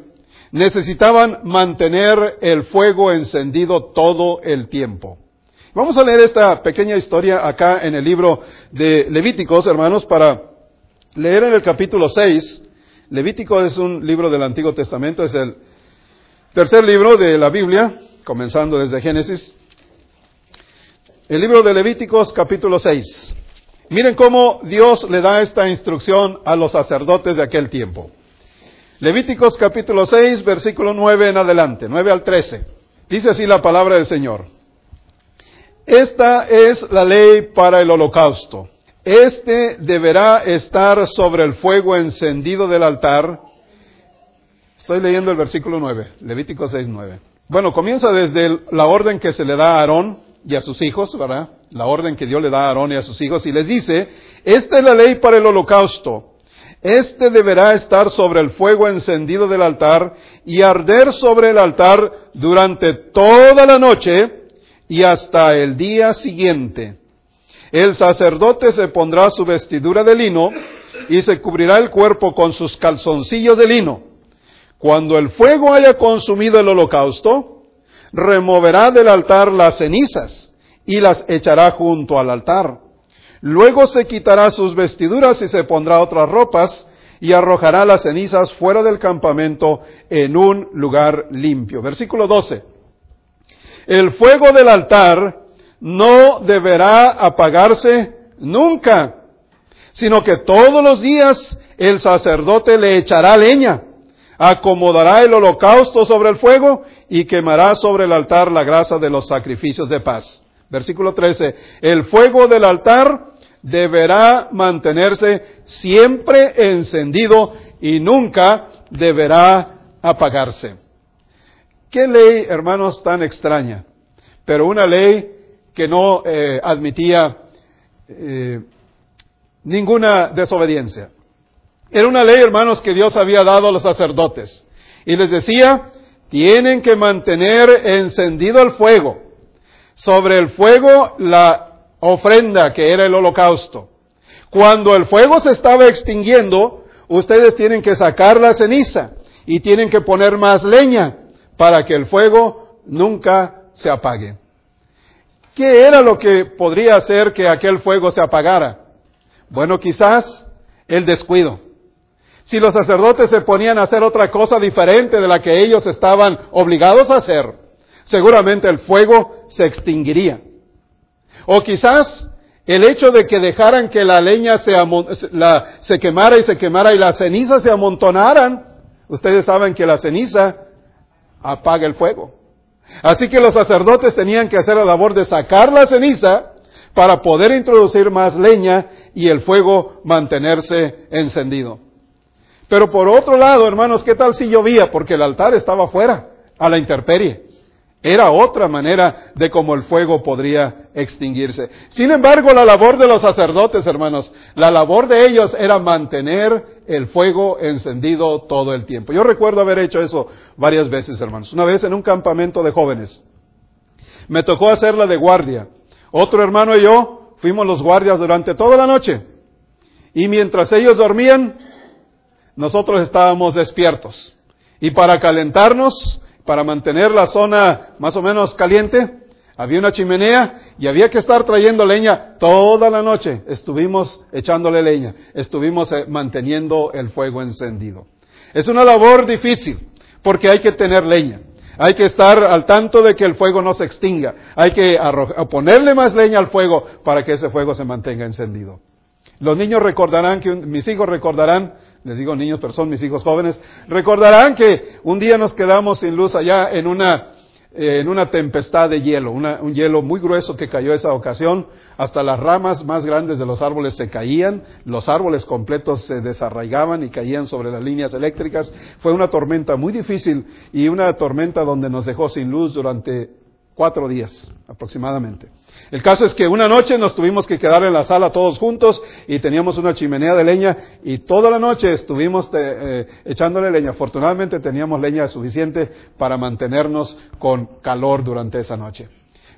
necesitaban 0.52 1.40
mantener 1.44 2.38
el 2.42 2.64
fuego 2.66 3.12
encendido 3.12 3.86
todo 3.86 4.40
el 4.44 4.70
tiempo. 4.70 5.18
Vamos 5.76 5.98
a 5.98 6.06
leer 6.06 6.22
esta 6.22 6.64
pequeña 6.64 6.96
historia 6.96 7.46
acá 7.46 7.82
en 7.86 7.96
el 7.96 8.06
libro 8.06 8.40
de 8.72 9.08
Levíticos, 9.10 9.68
hermanos, 9.68 10.06
para 10.06 10.42
leer 11.16 11.44
en 11.44 11.54
el 11.54 11.62
capítulo 11.62 12.08
6. 12.08 12.62
Levítico 13.10 13.62
es 13.62 13.78
un 13.78 14.08
libro 14.08 14.30
del 14.30 14.42
Antiguo 14.44 14.74
Testamento, 14.74 15.22
es 15.22 15.34
el 15.34 15.54
tercer 16.54 16.86
libro 16.86 17.18
de 17.18 17.38
la 17.38 17.50
Biblia, 17.50 17.94
comenzando 18.24 18.80
desde 18.80 19.02
Génesis. 19.02 19.54
El 21.28 21.42
libro 21.42 21.62
de 21.62 21.74
Levíticos 21.74 22.32
capítulo 22.32 22.80
6. 22.80 23.36
Miren 23.90 24.16
cómo 24.16 24.62
Dios 24.64 25.10
le 25.10 25.20
da 25.20 25.42
esta 25.42 25.68
instrucción 25.68 26.40
a 26.46 26.56
los 26.56 26.72
sacerdotes 26.72 27.36
de 27.36 27.44
aquel 27.44 27.70
tiempo. 27.70 28.12
Levíticos 29.00 29.58
capítulo 29.58 30.06
6, 30.06 30.42
versículo 30.46 30.94
9 30.94 31.28
en 31.28 31.38
adelante, 31.38 31.88
9 31.90 32.12
al 32.14 32.24
13. 32.24 32.66
Dice 33.10 33.32
así 33.32 33.46
la 33.46 33.62
palabra 33.62 33.96
del 33.96 34.06
Señor. 34.06 34.55
Esta 35.86 36.48
es 36.48 36.90
la 36.92 37.06
ley 37.06 37.44
para 37.54 37.82
el 37.82 37.92
holocausto. 37.92 38.70
Este 39.04 39.78
deberá 39.78 40.38
estar 40.40 41.08
sobre 41.08 41.44
el 41.44 41.54
fuego 41.56 41.96
encendido 41.96 42.68
del 42.68 42.82
altar. 42.82 43.40
Estoy 44.78 45.00
leyendo 45.00 45.30
el 45.30 45.38
versículo 45.38 45.80
9, 45.80 46.14
Levítico 46.22 46.68
6, 46.68 46.88
9. 46.88 47.20
Bueno, 47.48 47.72
comienza 47.72 48.12
desde 48.12 48.62
la 48.72 48.86
orden 48.88 49.20
que 49.20 49.32
se 49.32 49.46
le 49.46 49.56
da 49.56 49.76
a 49.76 49.80
Aarón 49.82 50.20
y 50.44 50.56
a 50.56 50.62
sus 50.62 50.82
hijos, 50.82 51.16
¿verdad? 51.18 51.50
la 51.72 51.86
orden 51.86 52.16
que 52.16 52.26
Dios 52.26 52.42
le 52.42 52.50
da 52.50 52.66
a 52.66 52.68
Aarón 52.70 52.92
y 52.92 52.96
a 52.96 53.02
sus 53.02 53.22
hijos, 53.22 53.46
y 53.46 53.52
les 53.52 53.68
dice, 53.68 54.10
esta 54.44 54.78
es 54.78 54.84
la 54.84 54.94
ley 54.94 55.16
para 55.16 55.38
el 55.38 55.46
holocausto. 55.46 56.36
Este 56.82 57.30
deberá 57.30 57.74
estar 57.74 58.10
sobre 58.10 58.40
el 58.40 58.52
fuego 58.52 58.88
encendido 58.88 59.48
del 59.48 59.62
altar 59.62 60.16
y 60.46 60.62
arder 60.62 61.12
sobre 61.12 61.50
el 61.50 61.58
altar 61.58 62.12
durante 62.34 62.94
toda 62.94 63.66
la 63.66 63.78
noche 63.78 64.45
y 64.88 65.04
hasta 65.04 65.56
el 65.56 65.78
día 65.78 66.14
siguiente. 66.14 66.98
El 67.72 67.96
sacerdote 67.96 68.72
se 68.72 68.88
pondrá 68.90 69.30
su 69.30 69.44
vestidura 69.46 70.04
de 70.04 70.16
lino 70.16 70.50
y 71.10 71.22
se 71.22 71.42
cubrirá 71.42 71.78
el 71.78 71.90
cuerpo 71.90 72.34
con 72.34 72.54
sus 72.54 72.78
calzoncillos 72.78 73.58
de 73.58 73.68
lino. 73.68 74.04
Cuando 74.78 75.18
el 75.18 75.30
fuego 75.30 75.74
haya 75.74 75.98
consumido 75.98 76.60
el 76.60 76.68
holocausto, 76.68 77.64
removerá 78.12 78.92
del 78.92 79.08
altar 79.08 79.52
las 79.52 79.78
cenizas 79.78 80.54
y 80.86 81.02
las 81.02 81.26
echará 81.28 81.72
junto 81.72 82.20
al 82.20 82.30
altar. 82.30 82.80
Luego 83.42 83.88
se 83.88 84.06
quitará 84.06 84.52
sus 84.52 84.76
vestiduras 84.76 85.42
y 85.42 85.48
se 85.48 85.64
pondrá 85.64 86.02
otras 86.02 86.30
ropas 86.30 86.88
y 87.20 87.34
arrojará 87.34 87.86
las 87.86 88.04
cenizas 88.04 88.54
fuera 88.54 88.84
del 88.84 89.00
campamento 89.00 89.82
en 90.10 90.38
un 90.38 90.70
lugar 90.74 91.28
limpio. 91.32 91.82
Versículo 91.82 92.28
12. 92.28 92.75
El 93.88 94.14
fuego 94.14 94.52
del 94.52 94.68
altar 94.68 95.46
no 95.80 96.40
deberá 96.40 97.12
apagarse 97.12 98.16
nunca, 98.40 99.16
sino 99.92 100.24
que 100.24 100.38
todos 100.38 100.84
los 100.84 101.02
días 101.02 101.60
el 101.78 102.00
sacerdote 102.00 102.78
le 102.78 102.98
echará 102.98 103.38
leña, 103.38 103.84
acomodará 104.38 105.22
el 105.22 105.34
holocausto 105.34 106.06
sobre 106.06 106.30
el 106.30 106.38
fuego 106.38 106.84
y 107.10 107.26
quemará 107.26 107.76
sobre 107.76 108.06
el 108.06 108.12
altar 108.12 108.52
la 108.52 108.64
grasa 108.64 108.98
de 108.98 109.10
los 109.10 109.28
sacrificios 109.28 109.88
de 109.90 110.00
paz. 110.00 110.42
Versículo 110.70 111.14
13. 111.14 111.56
El 111.82 112.06
fuego 112.06 112.48
del 112.48 112.66
altar 112.66 113.34
deberá 113.62 114.50
mantenerse 114.52 115.62
siempre 115.66 116.54
encendido 116.72 117.54
y 117.80 118.00
nunca 118.00 118.68
deberá 118.90 119.80
apagarse. 120.02 120.85
Qué 121.96 122.10
ley, 122.10 122.46
hermanos, 122.50 123.02
tan 123.02 123.24
extraña, 123.24 123.86
pero 124.44 124.68
una 124.68 124.84
ley 124.84 125.32
que 125.74 125.88
no 125.88 126.24
eh, 126.26 126.60
admitía 126.62 127.38
eh, 128.10 128.60
ninguna 129.64 130.28
desobediencia. 130.28 131.12
Era 131.90 132.06
una 132.06 132.26
ley, 132.26 132.42
hermanos, 132.42 132.82
que 132.82 132.94
Dios 132.94 133.16
había 133.16 133.46
dado 133.46 133.70
a 133.70 133.72
los 133.72 133.82
sacerdotes. 133.82 134.68
Y 135.06 135.16
les 135.16 135.32
decía, 135.32 135.94
tienen 136.28 136.82
que 136.82 136.98
mantener 136.98 137.70
encendido 137.86 138.62
el 138.62 138.72
fuego 138.72 139.22
sobre 139.94 140.38
el 140.38 140.50
fuego 140.50 141.16
la 141.20 141.78
ofrenda 142.02 142.74
que 142.74 142.92
era 142.92 143.06
el 143.06 143.16
holocausto. 143.16 143.88
Cuando 144.50 144.98
el 144.98 145.06
fuego 145.06 145.40
se 145.40 145.52
estaba 145.52 145.88
extinguiendo, 145.88 146.88
ustedes 147.08 147.56
tienen 147.56 147.82
que 147.82 147.96
sacar 147.96 148.38
la 148.42 148.54
ceniza 148.54 149.12
y 149.46 149.62
tienen 149.62 149.90
que 149.90 150.02
poner 150.02 150.38
más 150.38 150.62
leña 150.62 151.20
para 151.58 151.84
que 151.86 151.94
el 151.94 152.06
fuego 152.06 152.80
nunca 152.86 153.64
se 153.74 153.90
apague. 153.90 154.38
¿Qué 155.54 155.88
era 155.88 156.02
lo 156.02 156.18
que 156.18 156.46
podría 156.46 156.96
hacer 156.98 157.32
que 157.32 157.48
aquel 157.48 157.80
fuego 157.80 158.12
se 158.12 158.22
apagara? 158.22 158.80
Bueno, 159.50 159.80
quizás 159.80 160.46
el 160.88 161.06
descuido. 161.06 161.60
Si 162.44 162.60
los 162.60 162.74
sacerdotes 162.74 163.30
se 163.30 163.42
ponían 163.42 163.78
a 163.80 163.84
hacer 163.84 164.04
otra 164.04 164.30
cosa 164.30 164.60
diferente 164.60 165.20
de 165.20 165.28
la 165.28 165.40
que 165.40 165.64
ellos 165.64 165.88
estaban 165.88 166.38
obligados 166.52 167.10
a 167.10 167.18
hacer, 167.18 167.54
seguramente 168.04 168.68
el 168.68 168.80
fuego 168.80 169.46
se 169.48 169.66
extinguiría. 169.66 170.42
O 171.46 171.62
quizás 171.62 172.30
el 172.66 172.84
hecho 172.84 173.12
de 173.12 173.26
que 173.26 173.40
dejaran 173.40 173.90
que 173.90 174.04
la 174.04 174.20
leña 174.20 174.58
se, 174.58 174.74
se 175.80 176.00
quemara 176.00 176.38
y 176.38 176.44
se 176.44 176.58
quemara 176.58 176.94
y 176.94 176.98
las 176.98 177.18
cenizas 177.18 177.64
se 177.64 177.72
amontonaran, 177.72 178.66
ustedes 179.08 179.46
saben 179.46 179.74
que 179.74 179.86
la 179.86 179.98
ceniza 179.98 180.65
apaga 181.52 181.86
el 181.86 181.96
fuego. 181.96 182.34
Así 183.02 183.30
que 183.30 183.40
los 183.40 183.54
sacerdotes 183.54 184.16
tenían 184.16 184.48
que 184.48 184.58
hacer 184.58 184.78
la 184.78 184.86
labor 184.86 185.14
de 185.14 185.26
sacar 185.26 185.72
la 185.72 185.88
ceniza 185.88 186.52
para 186.94 187.22
poder 187.22 187.52
introducir 187.52 188.10
más 188.10 188.38
leña 188.38 188.86
y 189.14 189.28
el 189.28 189.42
fuego 189.42 190.02
mantenerse 190.04 191.08
encendido. 191.12 191.80
Pero 192.68 192.90
por 192.90 193.08
otro 193.08 193.38
lado, 193.38 193.68
hermanos, 193.68 194.04
¿qué 194.04 194.16
tal 194.16 194.34
si 194.34 194.50
llovía? 194.50 194.90
Porque 194.90 195.14
el 195.16 195.22
altar 195.22 195.54
estaba 195.54 195.86
afuera, 195.86 196.30
a 196.58 196.70
la 196.70 196.78
intemperie. 196.78 197.44
Era 198.02 198.32
otra 198.32 198.68
manera 198.68 199.32
de 199.34 199.50
cómo 199.50 199.74
el 199.74 199.84
fuego 199.84 200.22
podría 200.22 200.90
extinguirse. 200.94 201.70
Sin 201.90 202.12
embargo, 202.12 202.54
la 202.54 202.64
labor 202.64 202.98
de 202.98 203.08
los 203.08 203.22
sacerdotes, 203.22 203.88
hermanos, 203.88 204.32
la 204.54 204.70
labor 204.70 205.08
de 205.08 205.26
ellos 205.26 205.56
era 205.60 205.80
mantener 205.80 206.75
el 206.88 207.08
fuego 207.08 207.60
encendido 207.60 208.44
todo 208.44 208.74
el 208.74 208.86
tiempo. 208.86 209.14
Yo 209.14 209.24
recuerdo 209.24 209.62
haber 209.62 209.80
hecho 209.80 210.00
eso 210.00 210.28
varias 210.58 210.90
veces, 210.90 211.20
hermanos. 211.22 211.54
Una 211.54 211.66
vez 211.66 211.84
en 211.84 211.94
un 211.94 212.02
campamento 212.02 212.64
de 212.64 212.72
jóvenes. 212.72 213.24
Me 214.28 214.44
tocó 214.44 214.70
hacerla 214.70 215.06
de 215.06 215.18
guardia. 215.18 215.68
Otro 216.12 216.44
hermano 216.44 216.76
y 216.76 216.82
yo 216.82 217.36
fuimos 217.38 217.66
los 217.66 217.82
guardias 217.82 218.20
durante 218.20 218.56
toda 218.56 218.78
la 218.78 218.88
noche. 218.88 219.22
Y 220.14 220.28
mientras 220.28 220.72
ellos 220.72 220.98
dormían, 220.98 221.58
nosotros 222.56 223.02
estábamos 223.02 223.56
despiertos. 223.56 224.36
Y 224.80 224.92
para 224.92 225.20
calentarnos, 225.20 226.22
para 226.46 226.64
mantener 226.64 227.12
la 227.12 227.28
zona 227.28 227.96
más 228.00 228.16
o 228.16 228.22
menos 228.22 228.56
caliente, 228.56 229.25
había 229.58 229.80
una 229.80 229.92
chimenea 229.92 230.62
y 230.78 230.88
había 230.88 231.10
que 231.10 231.20
estar 231.20 231.44
trayendo 231.44 231.86
leña 231.86 232.38
toda 232.38 232.90
la 232.90 233.02
noche. 233.02 233.44
Estuvimos 233.48 234.24
echándole 234.32 234.82
leña, 234.82 235.16
estuvimos 235.34 235.92
eh, 235.92 236.06
manteniendo 236.08 236.92
el 236.94 237.10
fuego 237.10 237.42
encendido. 237.42 238.08
Es 238.54 238.68
una 238.68 238.84
labor 238.84 239.26
difícil 239.26 239.90
porque 240.22 240.50
hay 240.50 240.60
que 240.60 240.72
tener 240.72 241.06
leña. 241.06 241.42
Hay 241.78 241.94
que 241.94 242.06
estar 242.06 242.42
al 242.44 242.66
tanto 242.66 243.02
de 243.02 243.16
que 243.16 243.26
el 243.26 243.36
fuego 243.36 243.62
no 243.62 243.74
se 243.74 243.84
extinga. 243.84 244.34
Hay 244.56 244.72
que 244.72 244.98
ponerle 245.50 245.94
más 245.94 246.16
leña 246.16 246.40
al 246.40 246.48
fuego 246.48 246.86
para 247.04 247.24
que 247.24 247.34
ese 247.34 247.50
fuego 247.50 247.76
se 247.76 247.84
mantenga 247.84 248.26
encendido. 248.26 248.80
Los 249.40 249.58
niños 249.58 249.82
recordarán 249.82 250.40
que, 250.40 250.50
mis 250.52 250.88
hijos 250.88 251.08
recordarán 251.08 251.74
les 252.06 252.18
digo 252.20 252.36
niños, 252.36 252.60
pero 252.62 252.72
son 252.72 252.88
mis 252.88 253.02
hijos 253.02 253.24
jóvenes, 253.24 253.60
recordarán 253.88 254.54
que 254.54 255.00
un 255.04 255.18
día 255.18 255.40
nos 255.40 255.56
quedamos 255.56 256.00
sin 256.00 256.16
luz 256.16 256.36
allá 256.36 256.70
en 256.72 256.86
una, 256.86 257.32
en 257.78 258.08
una 258.08 258.32
tempestad 258.32 258.90
de 258.90 259.02
hielo, 259.02 259.32
un 259.32 259.74
hielo 259.74 260.02
muy 260.02 260.22
grueso 260.22 260.56
que 260.56 260.70
cayó 260.70 260.94
esa 260.94 261.12
ocasión, 261.12 261.68
hasta 261.98 262.24
las 262.24 262.40
ramas 262.40 262.86
más 262.86 263.06
grandes 263.06 263.38
de 263.38 263.46
los 263.46 263.62
árboles 263.62 263.96
se 263.96 264.10
caían, 264.10 264.64
los 264.86 265.10
árboles 265.10 265.46
completos 265.46 266.02
se 266.02 266.22
desarraigaban 266.22 267.04
y 267.04 267.10
caían 267.10 267.46
sobre 267.46 267.72
las 267.72 267.84
líneas 267.84 268.14
eléctricas. 268.14 268.74
Fue 269.00 269.12
una 269.14 269.30
tormenta 269.30 269.76
muy 269.76 269.92
difícil 269.92 270.46
y 270.72 270.88
una 270.88 271.14
tormenta 271.16 271.64
donde 271.64 271.90
nos 271.90 272.06
dejó 272.06 272.30
sin 272.30 272.50
luz 272.50 272.74
durante 272.74 273.30
cuatro 273.74 274.08
días 274.08 274.52
aproximadamente. 274.68 275.50
El 275.92 276.02
caso 276.02 276.26
es 276.26 276.34
que 276.34 276.48
una 276.48 276.68
noche 276.68 276.98
nos 276.98 277.16
tuvimos 277.16 277.48
que 277.48 277.60
quedar 277.60 277.84
en 277.84 277.94
la 277.94 278.04
sala 278.04 278.32
todos 278.32 278.58
juntos 278.58 279.02
y 279.28 279.40
teníamos 279.40 279.78
una 279.78 279.94
chimenea 279.94 280.36
de 280.36 280.44
leña 280.44 280.78
y 281.04 281.20
toda 281.20 281.50
la 281.50 281.60
noche 281.60 281.92
estuvimos 281.92 282.48
eh, 282.48 282.52
eh, 282.54 283.08
echándole 283.26 283.72
leña. 283.72 283.92
Afortunadamente 283.92 284.60
teníamos 284.60 285.00
leña 285.00 285.28
suficiente 285.28 285.90
para 286.18 286.38
mantenernos 286.38 287.18
con 287.40 287.82
calor 287.82 288.24
durante 288.24 288.60
esa 288.60 288.78
noche. 288.78 289.10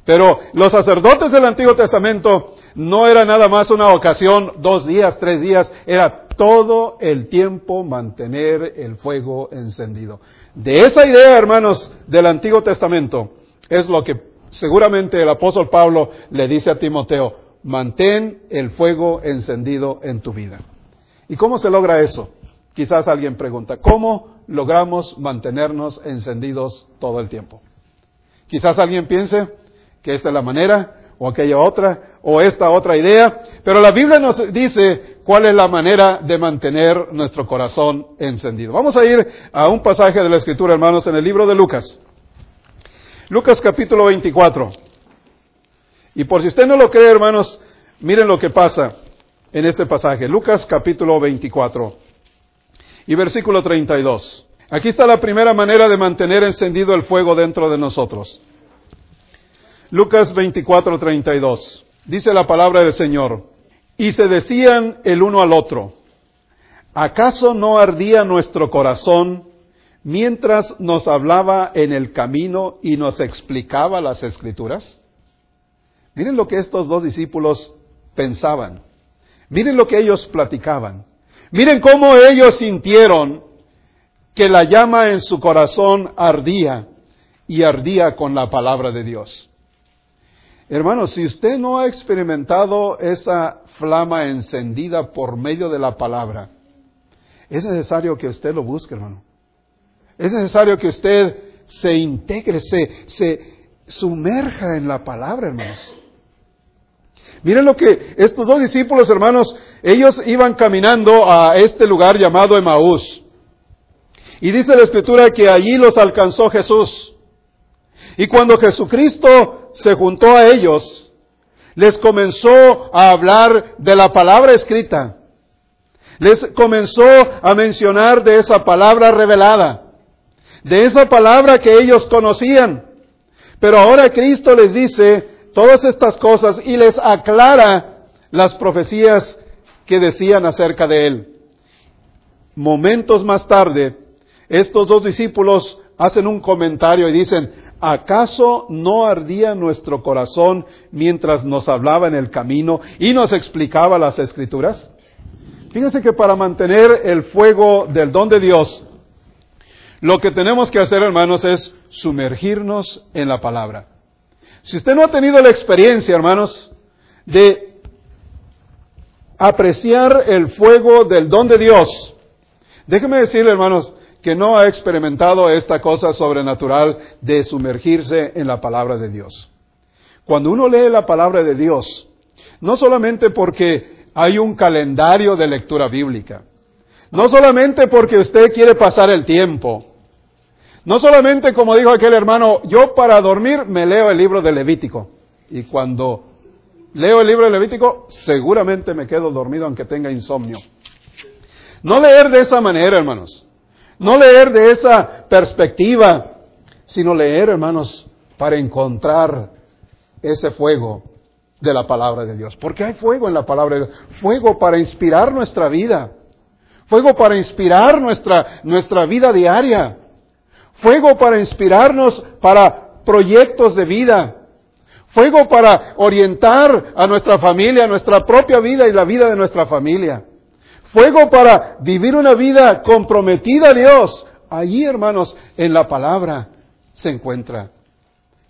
Pero 0.07 0.39
los 0.53 0.71
sacerdotes 0.71 1.31
del 1.33 1.43
Antiguo 1.43 1.75
Testamento 1.75 2.55
no 2.75 3.07
era 3.07 3.25
nada 3.25 3.49
más 3.49 3.69
una 3.71 3.93
ocasión, 3.93 4.53
dos 4.59 4.85
días, 4.85 5.19
tres 5.19 5.41
días, 5.41 5.71
era 5.85 6.27
todo 6.37 6.97
el 7.01 7.27
tiempo 7.27 7.83
mantener 7.83 8.73
el 8.77 8.95
fuego 8.95 9.49
encendido. 9.51 10.21
De 10.55 10.79
esa 10.85 11.05
idea, 11.05 11.37
hermanos, 11.37 11.91
del 12.07 12.25
Antiguo 12.25 12.63
Testamento, 12.63 13.31
es 13.69 13.89
lo 13.89 14.01
que 14.03 14.15
seguramente 14.49 15.21
el 15.21 15.29
apóstol 15.29 15.69
Pablo 15.69 16.09
le 16.31 16.47
dice 16.47 16.69
a 16.71 16.79
Timoteo, 16.79 17.33
mantén 17.63 18.43
el 18.49 18.71
fuego 18.71 19.21
encendido 19.23 19.99
en 20.03 20.21
tu 20.21 20.33
vida. 20.33 20.59
¿Y 21.27 21.35
cómo 21.35 21.57
se 21.57 21.69
logra 21.69 21.99
eso? 21.99 22.29
Quizás 22.73 23.07
alguien 23.07 23.35
pregunta, 23.35 23.77
¿cómo 23.77 24.37
logramos 24.47 25.17
mantenernos 25.17 26.01
encendidos 26.05 26.87
todo 26.99 27.19
el 27.19 27.27
tiempo? 27.27 27.61
Quizás 28.47 28.79
alguien 28.79 29.07
piense 29.07 29.49
que 30.01 30.13
esta 30.13 30.29
es 30.29 30.33
la 30.33 30.41
manera, 30.41 30.93
o 31.19 31.27
aquella 31.27 31.57
otra, 31.57 32.01
o 32.21 32.41
esta 32.41 32.69
otra 32.69 32.95
idea, 32.95 33.41
pero 33.63 33.81
la 33.81 33.91
Biblia 33.91 34.19
nos 34.19 34.53
dice 34.53 35.17
cuál 35.23 35.45
es 35.45 35.55
la 35.55 35.67
manera 35.67 36.19
de 36.19 36.37
mantener 36.37 37.13
nuestro 37.13 37.45
corazón 37.45 38.07
encendido. 38.19 38.73
Vamos 38.73 38.95
a 38.95 39.03
ir 39.03 39.27
a 39.51 39.67
un 39.67 39.81
pasaje 39.81 40.21
de 40.21 40.29
la 40.29 40.37
Escritura, 40.37 40.73
hermanos, 40.73 41.07
en 41.07 41.15
el 41.15 41.23
libro 41.23 41.47
de 41.47 41.55
Lucas. 41.55 41.99
Lucas 43.29 43.59
capítulo 43.59 44.05
24. 44.05 44.69
Y 46.15 46.23
por 46.23 46.41
si 46.41 46.47
usted 46.47 46.65
no 46.65 46.77
lo 46.77 46.89
cree, 46.89 47.09
hermanos, 47.09 47.61
miren 47.99 48.25
lo 48.25 48.39
que 48.39 48.49
pasa 48.49 48.95
en 49.51 49.65
este 49.65 49.85
pasaje. 49.85 50.29
Lucas 50.29 50.65
capítulo 50.65 51.19
24 51.19 51.97
y 53.05 53.15
versículo 53.15 53.61
32. 53.61 54.45
Aquí 54.69 54.89
está 54.89 55.05
la 55.05 55.19
primera 55.19 55.53
manera 55.53 55.89
de 55.89 55.97
mantener 55.97 56.43
encendido 56.43 56.93
el 56.93 57.03
fuego 57.03 57.35
dentro 57.35 57.69
de 57.69 57.77
nosotros. 57.77 58.41
Lucas 59.91 60.33
24, 60.33 60.97
32. 60.97 61.85
Dice 62.05 62.33
la 62.33 62.47
palabra 62.47 62.81
del 62.81 62.93
Señor. 62.93 63.43
Y 63.97 64.13
se 64.13 64.29
decían 64.29 64.99
el 65.03 65.21
uno 65.21 65.41
al 65.41 65.51
otro, 65.51 65.93
¿acaso 66.93 67.53
no 67.53 67.77
ardía 67.77 68.23
nuestro 68.23 68.69
corazón 68.69 69.46
mientras 70.07 70.79
nos 70.79 71.05
hablaba 71.09 71.69
en 71.73 71.91
el 71.91 72.13
camino 72.13 72.77
y 72.81 72.95
nos 72.95 73.19
explicaba 73.19 73.99
las 73.99 74.23
escrituras? 74.23 75.01
Miren 76.15 76.37
lo 76.37 76.47
que 76.47 76.55
estos 76.55 76.87
dos 76.87 77.03
discípulos 77.03 77.75
pensaban. 78.15 78.83
Miren 79.49 79.75
lo 79.75 79.85
que 79.85 79.97
ellos 79.99 80.25
platicaban. 80.27 81.05
Miren 81.51 81.81
cómo 81.81 82.15
ellos 82.15 82.55
sintieron 82.55 83.43
que 84.33 84.47
la 84.47 84.63
llama 84.63 85.09
en 85.09 85.19
su 85.19 85.41
corazón 85.41 86.13
ardía 86.15 86.87
y 87.45 87.63
ardía 87.63 88.15
con 88.15 88.33
la 88.33 88.49
palabra 88.49 88.93
de 88.93 89.03
Dios. 89.03 89.49
Hermanos, 90.69 91.11
si 91.11 91.25
usted 91.25 91.57
no 91.57 91.79
ha 91.79 91.85
experimentado 91.85 92.97
esa 92.99 93.59
flama 93.77 94.29
encendida 94.29 95.11
por 95.11 95.35
medio 95.35 95.67
de 95.67 95.79
la 95.79 95.97
palabra, 95.97 96.47
es 97.49 97.65
necesario 97.65 98.17
que 98.17 98.29
usted 98.29 98.55
lo 98.55 98.63
busque, 98.63 98.93
hermano. 98.93 99.26
Es 100.17 100.31
necesario 100.31 100.77
que 100.77 100.87
usted 100.87 101.35
se 101.65 101.93
integre, 101.93 102.59
se, 102.59 103.57
sumerja 103.87 104.75
en 104.75 104.87
la 104.87 105.03
palabra, 105.03 105.47
hermanos. 105.47 105.95
Miren 107.43 107.65
lo 107.65 107.75
que 107.75 108.15
estos 108.17 108.47
dos 108.47 108.59
discípulos, 108.59 109.09
hermanos, 109.09 109.55
ellos 109.83 110.21
iban 110.25 110.55
caminando 110.55 111.29
a 111.29 111.55
este 111.55 111.85
lugar 111.85 112.17
llamado 112.17 112.57
Emaús. 112.57 113.23
Y 114.41 114.51
dice 114.51 114.75
la 114.75 114.83
escritura 114.83 115.29
que 115.29 115.49
allí 115.49 115.77
los 115.77 115.97
alcanzó 115.97 116.49
Jesús. 116.49 117.15
Y 118.17 118.27
cuando 118.27 118.57
Jesucristo 118.57 119.71
se 119.73 119.93
juntó 119.93 120.35
a 120.35 120.47
ellos, 120.47 121.13
les 121.75 121.97
comenzó 121.99 122.89
a 122.93 123.11
hablar 123.11 123.75
de 123.77 123.95
la 123.95 124.11
palabra 124.11 124.53
escrita. 124.53 125.17
Les 126.19 126.47
comenzó 126.55 127.05
a 127.41 127.53
mencionar 127.53 128.23
de 128.23 128.39
esa 128.39 128.63
palabra 128.63 129.11
revelada, 129.11 129.86
de 130.67 130.85
esa 130.85 131.07
palabra 131.07 131.59
que 131.59 131.73
ellos 131.73 132.05
conocían. 132.07 132.85
Pero 133.59 133.77
ahora 133.77 134.09
Cristo 134.11 134.55
les 134.55 134.73
dice 134.73 135.27
todas 135.53 135.83
estas 135.83 136.17
cosas 136.17 136.61
y 136.63 136.77
les 136.77 136.99
aclara 136.99 138.05
las 138.31 138.53
profecías 138.55 139.37
que 139.85 139.99
decían 139.99 140.45
acerca 140.45 140.87
de 140.87 141.07
él. 141.07 141.27
Momentos 142.55 143.23
más 143.23 143.47
tarde, 143.47 143.95
estos 144.49 144.87
dos 144.87 145.03
discípulos 145.03 145.79
hacen 145.97 146.27
un 146.27 146.39
comentario 146.39 147.09
y 147.09 147.13
dicen, 147.13 147.51
¿acaso 147.79 148.65
no 148.69 149.05
ardía 149.05 149.55
nuestro 149.55 150.03
corazón 150.03 150.65
mientras 150.91 151.43
nos 151.43 151.69
hablaba 151.69 152.07
en 152.07 152.15
el 152.15 152.29
camino 152.29 152.79
y 152.99 153.13
nos 153.13 153.33
explicaba 153.33 153.97
las 153.97 154.19
escrituras? 154.19 154.91
Fíjense 155.71 156.01
que 156.01 156.13
para 156.13 156.35
mantener 156.35 157.01
el 157.03 157.23
fuego 157.23 157.87
del 157.87 158.11
don 158.11 158.29
de 158.29 158.39
Dios, 158.39 158.86
lo 159.99 160.19
que 160.19 160.31
tenemos 160.31 160.69
que 160.69 160.79
hacer, 160.79 161.01
hermanos, 161.01 161.43
es 161.43 161.73
sumergirnos 161.89 163.05
en 163.13 163.27
la 163.27 163.41
palabra. 163.41 163.87
Si 164.61 164.77
usted 164.77 164.95
no 164.95 165.03
ha 165.03 165.11
tenido 165.11 165.41
la 165.41 165.49
experiencia, 165.49 166.13
hermanos, 166.13 166.71
de 167.25 167.81
apreciar 169.37 170.25
el 170.27 170.49
fuego 170.51 171.05
del 171.05 171.29
don 171.29 171.47
de 171.47 171.57
Dios, 171.57 172.15
déjeme 172.85 173.17
decirle, 173.17 173.51
hermanos, 173.51 173.95
que 174.21 174.35
no 174.35 174.57
ha 174.57 174.67
experimentado 174.67 175.49
esta 175.49 175.79
cosa 175.81 176.11
sobrenatural 176.11 176.97
de 177.21 177.43
sumergirse 177.43 178.33
en 178.35 178.47
la 178.47 178.59
palabra 178.59 178.97
de 178.97 179.09
Dios. 179.09 179.51
Cuando 180.25 180.51
uno 180.51 180.67
lee 180.67 180.89
la 180.89 181.05
palabra 181.05 181.43
de 181.43 181.55
Dios, 181.55 182.09
no 182.59 182.75
solamente 182.75 183.29
porque 183.29 184.07
hay 184.13 184.37
un 184.37 184.55
calendario 184.55 185.35
de 185.35 185.47
lectura 185.47 185.87
bíblica, 185.87 186.41
no 187.11 187.29
solamente 187.29 187.87
porque 187.87 188.17
usted 188.17 188.53
quiere 188.53 188.75
pasar 188.75 189.09
el 189.09 189.25
tiempo, 189.25 189.85
no 190.85 190.99
solamente 190.99 191.53
como 191.53 191.75
dijo 191.75 191.89
aquel 191.89 192.13
hermano, 192.13 192.61
yo 192.65 192.95
para 192.95 193.19
dormir 193.21 193.65
me 193.65 193.85
leo 193.85 194.09
el 194.09 194.17
libro 194.17 194.41
de 194.41 194.51
Levítico, 194.51 195.09
y 195.49 195.63
cuando 195.63 196.23
leo 196.93 197.21
el 197.21 197.27
libro 197.27 197.45
de 197.45 197.51
Levítico 197.51 198.05
seguramente 198.09 198.93
me 198.93 199.07
quedo 199.07 199.31
dormido 199.31 199.65
aunque 199.65 199.85
tenga 199.85 200.11
insomnio. 200.11 200.59
No 201.83 201.99
leer 201.99 202.29
de 202.29 202.39
esa 202.39 202.59
manera, 202.59 202.97
hermanos. 202.97 203.45
No 203.99 204.17
leer 204.17 204.51
de 204.51 204.71
esa 204.71 205.25
perspectiva, 205.27 206.41
sino 206.85 207.13
leer, 207.13 207.49
hermanos, 207.49 208.07
para 208.37 208.57
encontrar 208.57 209.51
ese 210.21 210.51
fuego 210.51 211.03
de 211.59 211.73
la 211.73 211.87
palabra 211.87 212.25
de 212.25 212.35
Dios. 212.35 212.55
Porque 212.57 212.83
hay 212.83 212.93
fuego 212.93 213.27
en 213.27 213.33
la 213.33 213.45
palabra 213.45 213.75
de 213.75 213.85
Dios. 213.85 213.97
Fuego 214.21 214.59
para 214.59 214.77
inspirar 214.77 215.31
nuestra 215.31 215.69
vida. 215.69 216.11
Fuego 216.87 217.13
para 217.15 217.35
inspirar 217.37 217.99
nuestra, 218.01 218.61
nuestra 218.63 219.05
vida 219.05 219.31
diaria. 219.33 219.97
Fuego 220.75 221.17
para 221.17 221.39
inspirarnos 221.39 222.25
para 222.41 223.03
proyectos 223.03 223.75
de 223.75 223.85
vida. 223.85 224.35
Fuego 225.07 225.47
para 225.47 225.93
orientar 225.97 226.93
a 226.95 227.07
nuestra 227.07 227.39
familia, 227.39 227.85
a 227.85 227.87
nuestra 227.87 228.25
propia 228.25 228.59
vida 228.59 228.87
y 228.87 228.93
la 228.93 229.03
vida 229.03 229.29
de 229.29 229.35
nuestra 229.35 229.65
familia. 229.65 230.23
Fuego 230.93 231.29
para 231.29 231.77
vivir 231.81 232.15
una 232.15 232.33
vida 232.33 232.81
comprometida 232.81 233.69
a 233.69 233.73
Dios. 233.73 234.25
Allí, 234.49 234.85
hermanos, 234.85 235.35
en 235.57 235.73
la 235.73 235.87
palabra 235.87 236.47
se 236.93 237.09
encuentra. 237.09 237.69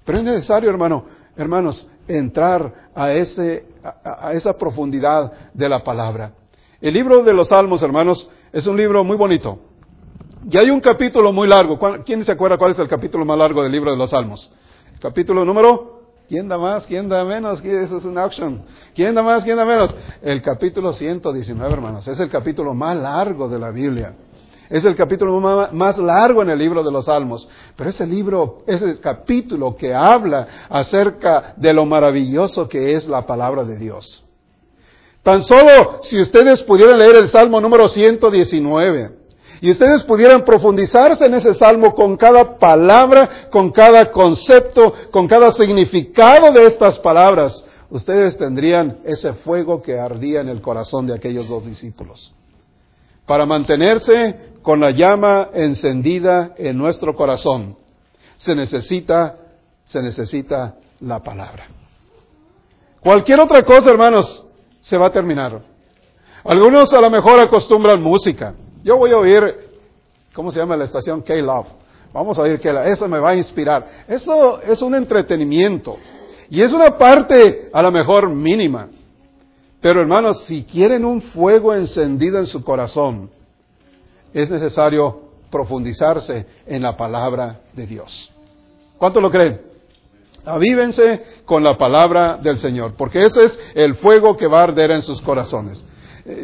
Pero 0.06 0.20
es 0.20 0.24
necesario, 0.24 0.70
hermano, 0.70 1.06
hermanos, 1.36 1.88
entrar 2.08 2.72
a, 2.94 3.12
ese, 3.14 3.66
a, 3.84 4.28
a 4.28 4.34
esa 4.34 4.56
profundidad 4.58 5.32
de 5.54 5.70
la 5.70 5.84
palabra. 5.84 6.32
El 6.82 6.94
libro 6.94 7.24
de 7.24 7.34
los 7.34 7.50
Salmos, 7.50 7.82
hermanos, 7.84 8.30
es 8.52 8.68
un 8.68 8.78
libro 8.78 9.04
muy 9.04 9.18
bonito. 9.18 9.60
Y 10.50 10.58
hay 10.58 10.70
un 10.70 10.80
capítulo 10.80 11.34
muy 11.34 11.48
largo. 11.48 11.80
¿Quién 12.06 12.24
se 12.24 12.32
acuerda 12.32 12.58
cuál 12.58 12.72
es 12.72 12.80
el 12.80 12.88
capítulo 12.88 13.26
más 13.26 13.38
largo 13.38 13.64
del 13.64 13.72
libro 13.72 13.92
de 13.92 13.98
los 13.98 14.10
Salmos? 14.12 14.52
El 14.94 15.00
capítulo 15.00 15.44
número 15.44 15.98
¿Quién 16.28 16.50
da 16.50 16.58
más? 16.58 16.86
¿Quién 16.86 17.08
da 17.08 17.24
menos? 17.24 17.64
Eso 17.64 17.98
es 17.98 18.06
un 18.06 18.18
auction. 18.18 18.62
¿Quién 18.94 19.16
da 19.16 19.24
más? 19.24 19.46
¿Quién 19.46 19.56
da 19.56 19.64
menos? 19.64 19.96
El 20.22 20.42
capítulo 20.42 20.92
119, 20.92 21.74
hermanos. 21.74 22.06
Es 22.08 22.20
el 22.20 22.30
capítulo 22.30 22.74
más 22.74 22.98
largo 22.98 23.48
de 23.48 23.58
la 23.58 23.72
Biblia. 23.72 24.14
Es 24.70 24.84
el 24.84 24.98
capítulo 24.98 25.40
más 25.72 25.98
largo 25.98 26.42
en 26.42 26.50
el 26.50 26.60
libro 26.60 26.84
de 26.84 26.92
los 26.92 27.06
Salmos. 27.06 27.48
Pero 27.78 27.90
ese 27.90 28.06
libro, 28.06 28.64
ese 28.68 29.00
capítulo 29.00 29.78
que 29.78 29.94
habla 29.94 30.68
acerca 30.70 31.54
de 31.56 31.72
lo 31.72 31.86
maravilloso 31.86 32.68
que 32.68 32.94
es 32.94 33.08
la 33.08 33.26
palabra 33.26 33.64
de 33.64 33.78
Dios. 33.78 34.27
Tan 35.28 35.44
solo 35.44 36.00
si 36.04 36.22
ustedes 36.22 36.64
pudieran 36.64 36.98
leer 36.98 37.18
el 37.18 37.28
Salmo 37.28 37.60
número 37.60 37.90
119, 37.90 39.12
y 39.60 39.70
ustedes 39.70 40.06
pudieran 40.06 40.46
profundizarse 40.46 41.26
en 41.26 41.34
ese 41.34 41.54
salmo 41.54 41.94
con 41.94 42.16
cada 42.16 42.58
palabra, 42.58 43.50
con 43.52 43.72
cada 43.72 44.10
concepto, 44.10 44.94
con 45.12 45.28
cada 45.28 45.52
significado 45.52 46.54
de 46.54 46.68
estas 46.68 46.98
palabras, 47.00 47.68
ustedes 47.90 48.38
tendrían 48.38 49.00
ese 49.04 49.34
fuego 49.34 49.82
que 49.82 50.00
ardía 50.00 50.40
en 50.40 50.48
el 50.48 50.62
corazón 50.62 51.06
de 51.06 51.16
aquellos 51.16 51.50
dos 51.50 51.66
discípulos. 51.66 52.34
Para 53.26 53.46
mantenerse 53.46 54.54
con 54.62 54.80
la 54.80 54.92
llama 54.92 55.50
encendida 55.54 56.54
en 56.56 56.78
nuestro 56.78 57.18
corazón, 57.18 57.76
se 58.38 58.56
necesita, 58.56 59.36
se 59.84 60.02
necesita 60.02 60.78
la 61.02 61.20
palabra. 61.22 61.66
Cualquier 63.02 63.42
otra 63.42 63.64
cosa, 63.64 63.90
hermanos, 63.90 64.47
se 64.88 64.98
va 64.98 65.08
a 65.08 65.12
terminar. 65.12 65.62
Algunos 66.46 66.94
a 66.94 67.02
lo 67.02 67.10
mejor 67.10 67.42
acostumbran 67.42 68.02
música. 68.02 68.54
Yo 68.86 68.96
voy 68.96 69.12
a 69.12 69.18
oír, 69.18 69.44
¿cómo 70.34 70.50
se 70.50 70.60
llama 70.62 70.78
la 70.78 70.86
estación? 70.86 71.22
K-Love. 71.24 71.68
Vamos 72.14 72.40
a 72.40 72.44
oír 72.44 72.58
K-Love. 72.62 72.88
Eso 72.88 73.06
me 73.10 73.20
va 73.20 73.32
a 73.32 73.36
inspirar. 73.36 73.86
Eso 74.08 74.62
es 74.62 74.82
un 74.82 74.96
entretenimiento. 74.96 75.98
Y 76.50 76.62
es 76.62 76.72
una 76.72 76.98
parte 76.98 77.70
a 77.74 77.82
lo 77.82 77.92
mejor 77.92 78.30
mínima. 78.30 78.88
Pero 79.82 80.00
hermanos, 80.00 80.46
si 80.46 80.64
quieren 80.64 81.04
un 81.04 81.22
fuego 81.22 81.74
encendido 81.74 82.40
en 82.40 82.46
su 82.46 82.64
corazón, 82.64 83.30
es 84.34 84.50
necesario 84.50 85.20
profundizarse 85.52 86.46
en 86.66 86.82
la 86.82 86.96
palabra 86.96 87.60
de 87.74 87.86
Dios. 87.86 88.32
¿Cuánto 88.98 89.20
lo 89.20 89.30
creen? 89.30 89.67
Avívense 90.48 91.24
con 91.46 91.64
la 91.64 91.78
palabra 91.78 92.38
del 92.42 92.58
Señor, 92.58 92.94
porque 92.98 93.24
ese 93.24 93.44
es 93.44 93.60
el 93.76 93.96
fuego 93.96 94.38
que 94.38 94.48
va 94.48 94.62
a 94.62 94.64
arder 94.64 94.92
en 94.92 95.02
sus 95.02 95.22
corazones. 95.22 95.86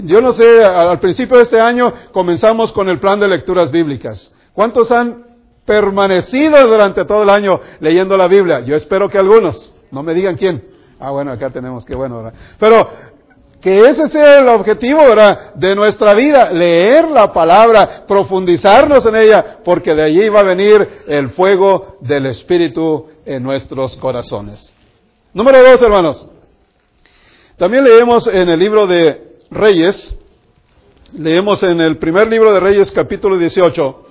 Yo 0.04 0.22
no 0.22 0.32
sé, 0.32 0.64
al 0.64 1.00
principio 1.00 1.38
de 1.38 1.44
este 1.44 1.60
año 1.60 1.92
comenzamos 2.12 2.72
con 2.72 2.90
el 2.90 3.00
plan 3.00 3.20
de 3.20 3.28
lecturas 3.28 3.72
bíblicas. 3.72 4.34
¿Cuántos 4.54 4.92
han 4.92 5.26
permanecido 5.66 6.68
durante 6.68 7.06
todo 7.06 7.24
el 7.24 7.30
año 7.30 7.60
leyendo 7.80 8.16
la 8.16 8.28
Biblia? 8.28 8.62
Yo 8.62 8.76
espero 8.76 9.10
que 9.10 9.18
algunos. 9.18 9.74
No 9.92 10.04
me 10.04 10.14
digan 10.14 10.36
quién. 10.36 10.64
Ah, 11.00 11.12
bueno, 11.12 11.32
acá 11.32 11.50
tenemos 11.50 11.84
que 11.84 11.96
bueno. 11.96 12.24
¿verdad? 12.24 12.34
Pero 12.60 12.88
que 13.64 13.78
ese 13.78 14.10
sea 14.10 14.40
el 14.40 14.50
objetivo 14.50 15.02
de 15.56 15.76
nuestra 15.76 16.14
vida, 16.14 16.52
leer 16.52 17.10
la 17.10 17.32
palabra, 17.32 18.04
profundizarnos 18.06 19.06
en 19.06 19.16
ella, 19.16 19.60
porque 19.64 19.96
de 19.96 20.04
allí 20.04 20.28
va 20.28 20.42
a 20.42 20.44
venir 20.44 20.86
el 21.08 21.30
fuego 21.30 21.98
del 22.02 22.26
Espíritu 22.26 23.08
en 23.26 23.44
nuestros 23.44 23.96
corazones. 23.98 24.74
Número 25.34 25.64
dos, 25.64 25.82
hermanos. 25.82 26.28
También 27.58 27.84
leemos 27.84 28.28
en 28.28 28.50
el 28.50 28.60
libro 28.60 28.88
de 28.88 29.38
Reyes, 29.52 30.16
leemos 31.14 31.62
en 31.64 31.80
el 31.82 31.98
primer 31.98 32.28
libro 32.28 32.54
de 32.54 32.60
Reyes 32.60 32.92
capítulo 32.92 33.38
18, 33.38 34.06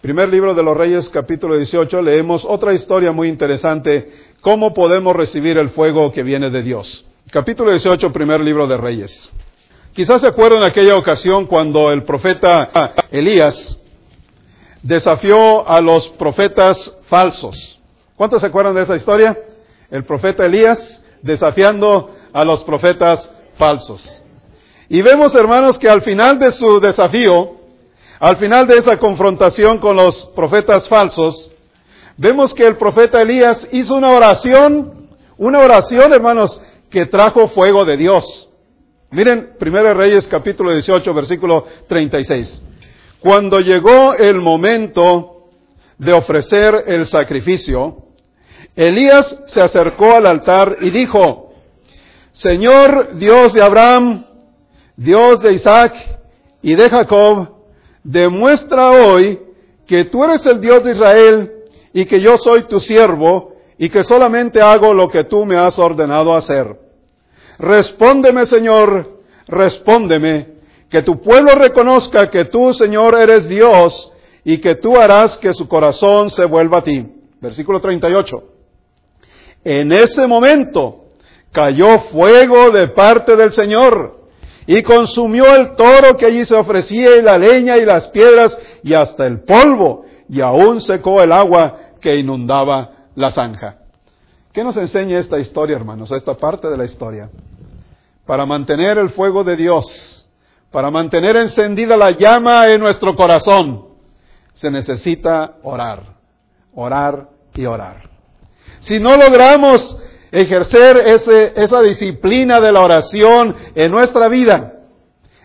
primer 0.00 0.28
libro 0.28 0.54
de 0.54 0.62
los 0.62 0.76
Reyes 0.76 1.08
capítulo 1.08 1.56
18, 1.56 2.02
leemos 2.02 2.44
otra 2.44 2.74
historia 2.74 3.12
muy 3.12 3.28
interesante, 3.28 4.12
cómo 4.40 4.74
podemos 4.74 5.16
recibir 5.16 5.56
el 5.58 5.70
fuego 5.70 6.12
que 6.12 6.22
viene 6.22 6.50
de 6.50 6.62
Dios. 6.62 7.04
Capítulo 7.30 7.70
18, 7.70 8.12
primer 8.12 8.40
libro 8.40 8.66
de 8.66 8.76
Reyes. 8.76 9.32
Quizás 9.94 10.20
se 10.20 10.26
acuerdan 10.26 10.62
aquella 10.62 10.96
ocasión 10.96 11.46
cuando 11.46 11.90
el 11.90 12.04
profeta 12.04 12.92
Elías 13.10 13.80
desafió 14.82 15.68
a 15.68 15.80
los 15.80 16.08
profetas 16.10 16.98
falsos. 17.08 17.81
¿Cuántos 18.22 18.40
se 18.40 18.46
acuerdan 18.46 18.76
de 18.76 18.82
esa 18.82 18.94
historia? 18.94 19.36
El 19.90 20.04
profeta 20.04 20.46
Elías 20.46 21.02
desafiando 21.22 22.14
a 22.32 22.44
los 22.44 22.62
profetas 22.62 23.28
falsos. 23.58 24.22
Y 24.88 25.02
vemos, 25.02 25.34
hermanos, 25.34 25.76
que 25.76 25.88
al 25.88 26.02
final 26.02 26.38
de 26.38 26.52
su 26.52 26.78
desafío, 26.78 27.56
al 28.20 28.36
final 28.36 28.68
de 28.68 28.78
esa 28.78 28.96
confrontación 28.96 29.78
con 29.78 29.96
los 29.96 30.26
profetas 30.36 30.88
falsos, 30.88 31.50
vemos 32.16 32.54
que 32.54 32.64
el 32.64 32.76
profeta 32.76 33.20
Elías 33.20 33.66
hizo 33.72 33.96
una 33.96 34.10
oración, 34.10 35.08
una 35.36 35.58
oración, 35.58 36.12
hermanos, 36.12 36.62
que 36.90 37.06
trajo 37.06 37.48
fuego 37.48 37.84
de 37.84 37.96
Dios. 37.96 38.48
Miren, 39.10 39.54
1 39.60 39.94
Reyes 39.94 40.28
capítulo 40.28 40.72
18, 40.72 41.12
versículo 41.12 41.64
36. 41.88 42.62
Cuando 43.18 43.58
llegó 43.58 44.14
el 44.14 44.40
momento 44.40 45.48
de 45.98 46.12
ofrecer 46.12 46.84
el 46.86 47.04
sacrificio, 47.04 48.01
Elías 48.74 49.38
se 49.46 49.60
acercó 49.60 50.16
al 50.16 50.26
altar 50.26 50.78
y 50.80 50.90
dijo, 50.90 51.52
Señor 52.32 53.16
Dios 53.16 53.52
de 53.52 53.62
Abraham, 53.62 54.24
Dios 54.96 55.42
de 55.42 55.52
Isaac 55.52 55.94
y 56.62 56.74
de 56.74 56.88
Jacob, 56.88 57.48
demuestra 58.02 58.90
hoy 58.90 59.40
que 59.86 60.04
tú 60.04 60.24
eres 60.24 60.46
el 60.46 60.60
Dios 60.60 60.82
de 60.84 60.92
Israel 60.92 61.52
y 61.92 62.06
que 62.06 62.20
yo 62.20 62.38
soy 62.38 62.62
tu 62.62 62.80
siervo 62.80 63.56
y 63.76 63.90
que 63.90 64.04
solamente 64.04 64.62
hago 64.62 64.94
lo 64.94 65.08
que 65.08 65.24
tú 65.24 65.44
me 65.44 65.58
has 65.58 65.78
ordenado 65.78 66.34
hacer. 66.34 66.78
Respóndeme, 67.58 68.46
Señor, 68.46 69.20
respóndeme, 69.46 70.52
que 70.88 71.02
tu 71.02 71.20
pueblo 71.20 71.54
reconozca 71.54 72.30
que 72.30 72.46
tú, 72.46 72.72
Señor, 72.72 73.18
eres 73.18 73.48
Dios 73.48 74.12
y 74.44 74.58
que 74.58 74.76
tú 74.76 74.96
harás 74.96 75.36
que 75.36 75.52
su 75.52 75.68
corazón 75.68 76.30
se 76.30 76.44
vuelva 76.44 76.78
a 76.78 76.84
ti. 76.84 77.06
Versículo 77.40 77.80
38. 77.80 78.51
En 79.64 79.92
ese 79.92 80.26
momento, 80.26 81.06
cayó 81.52 82.00
fuego 82.10 82.70
de 82.70 82.88
parte 82.88 83.36
del 83.36 83.52
Señor 83.52 84.22
y 84.66 84.82
consumió 84.82 85.54
el 85.54 85.76
toro 85.76 86.16
que 86.16 86.26
allí 86.26 86.44
se 86.44 86.56
ofrecía 86.56 87.16
y 87.16 87.22
la 87.22 87.38
leña 87.38 87.76
y 87.76 87.84
las 87.84 88.08
piedras 88.08 88.58
y 88.82 88.94
hasta 88.94 89.26
el 89.26 89.40
polvo 89.40 90.04
y 90.28 90.40
aún 90.40 90.80
secó 90.80 91.22
el 91.22 91.32
agua 91.32 91.78
que 92.00 92.16
inundaba 92.16 92.90
la 93.14 93.30
zanja. 93.30 93.78
¿Qué 94.52 94.64
nos 94.64 94.76
enseña 94.76 95.18
esta 95.18 95.38
historia, 95.38 95.76
hermanos? 95.76 96.10
Esta 96.12 96.34
parte 96.36 96.68
de 96.68 96.76
la 96.76 96.84
historia. 96.84 97.30
Para 98.26 98.46
mantener 98.46 98.98
el 98.98 99.10
fuego 99.10 99.44
de 99.44 99.56
Dios, 99.56 100.28
para 100.70 100.90
mantener 100.90 101.36
encendida 101.36 101.96
la 101.96 102.12
llama 102.12 102.68
en 102.68 102.80
nuestro 102.80 103.14
corazón, 103.14 103.88
se 104.54 104.70
necesita 104.70 105.56
orar, 105.62 106.02
orar 106.74 107.28
y 107.54 107.64
orar. 107.66 108.11
Si 108.82 108.98
no 108.98 109.16
logramos 109.16 109.96
ejercer 110.32 110.96
ese, 110.98 111.52
esa 111.56 111.80
disciplina 111.80 112.60
de 112.60 112.72
la 112.72 112.80
oración 112.80 113.54
en 113.74 113.92
nuestra 113.92 114.28
vida, 114.28 114.80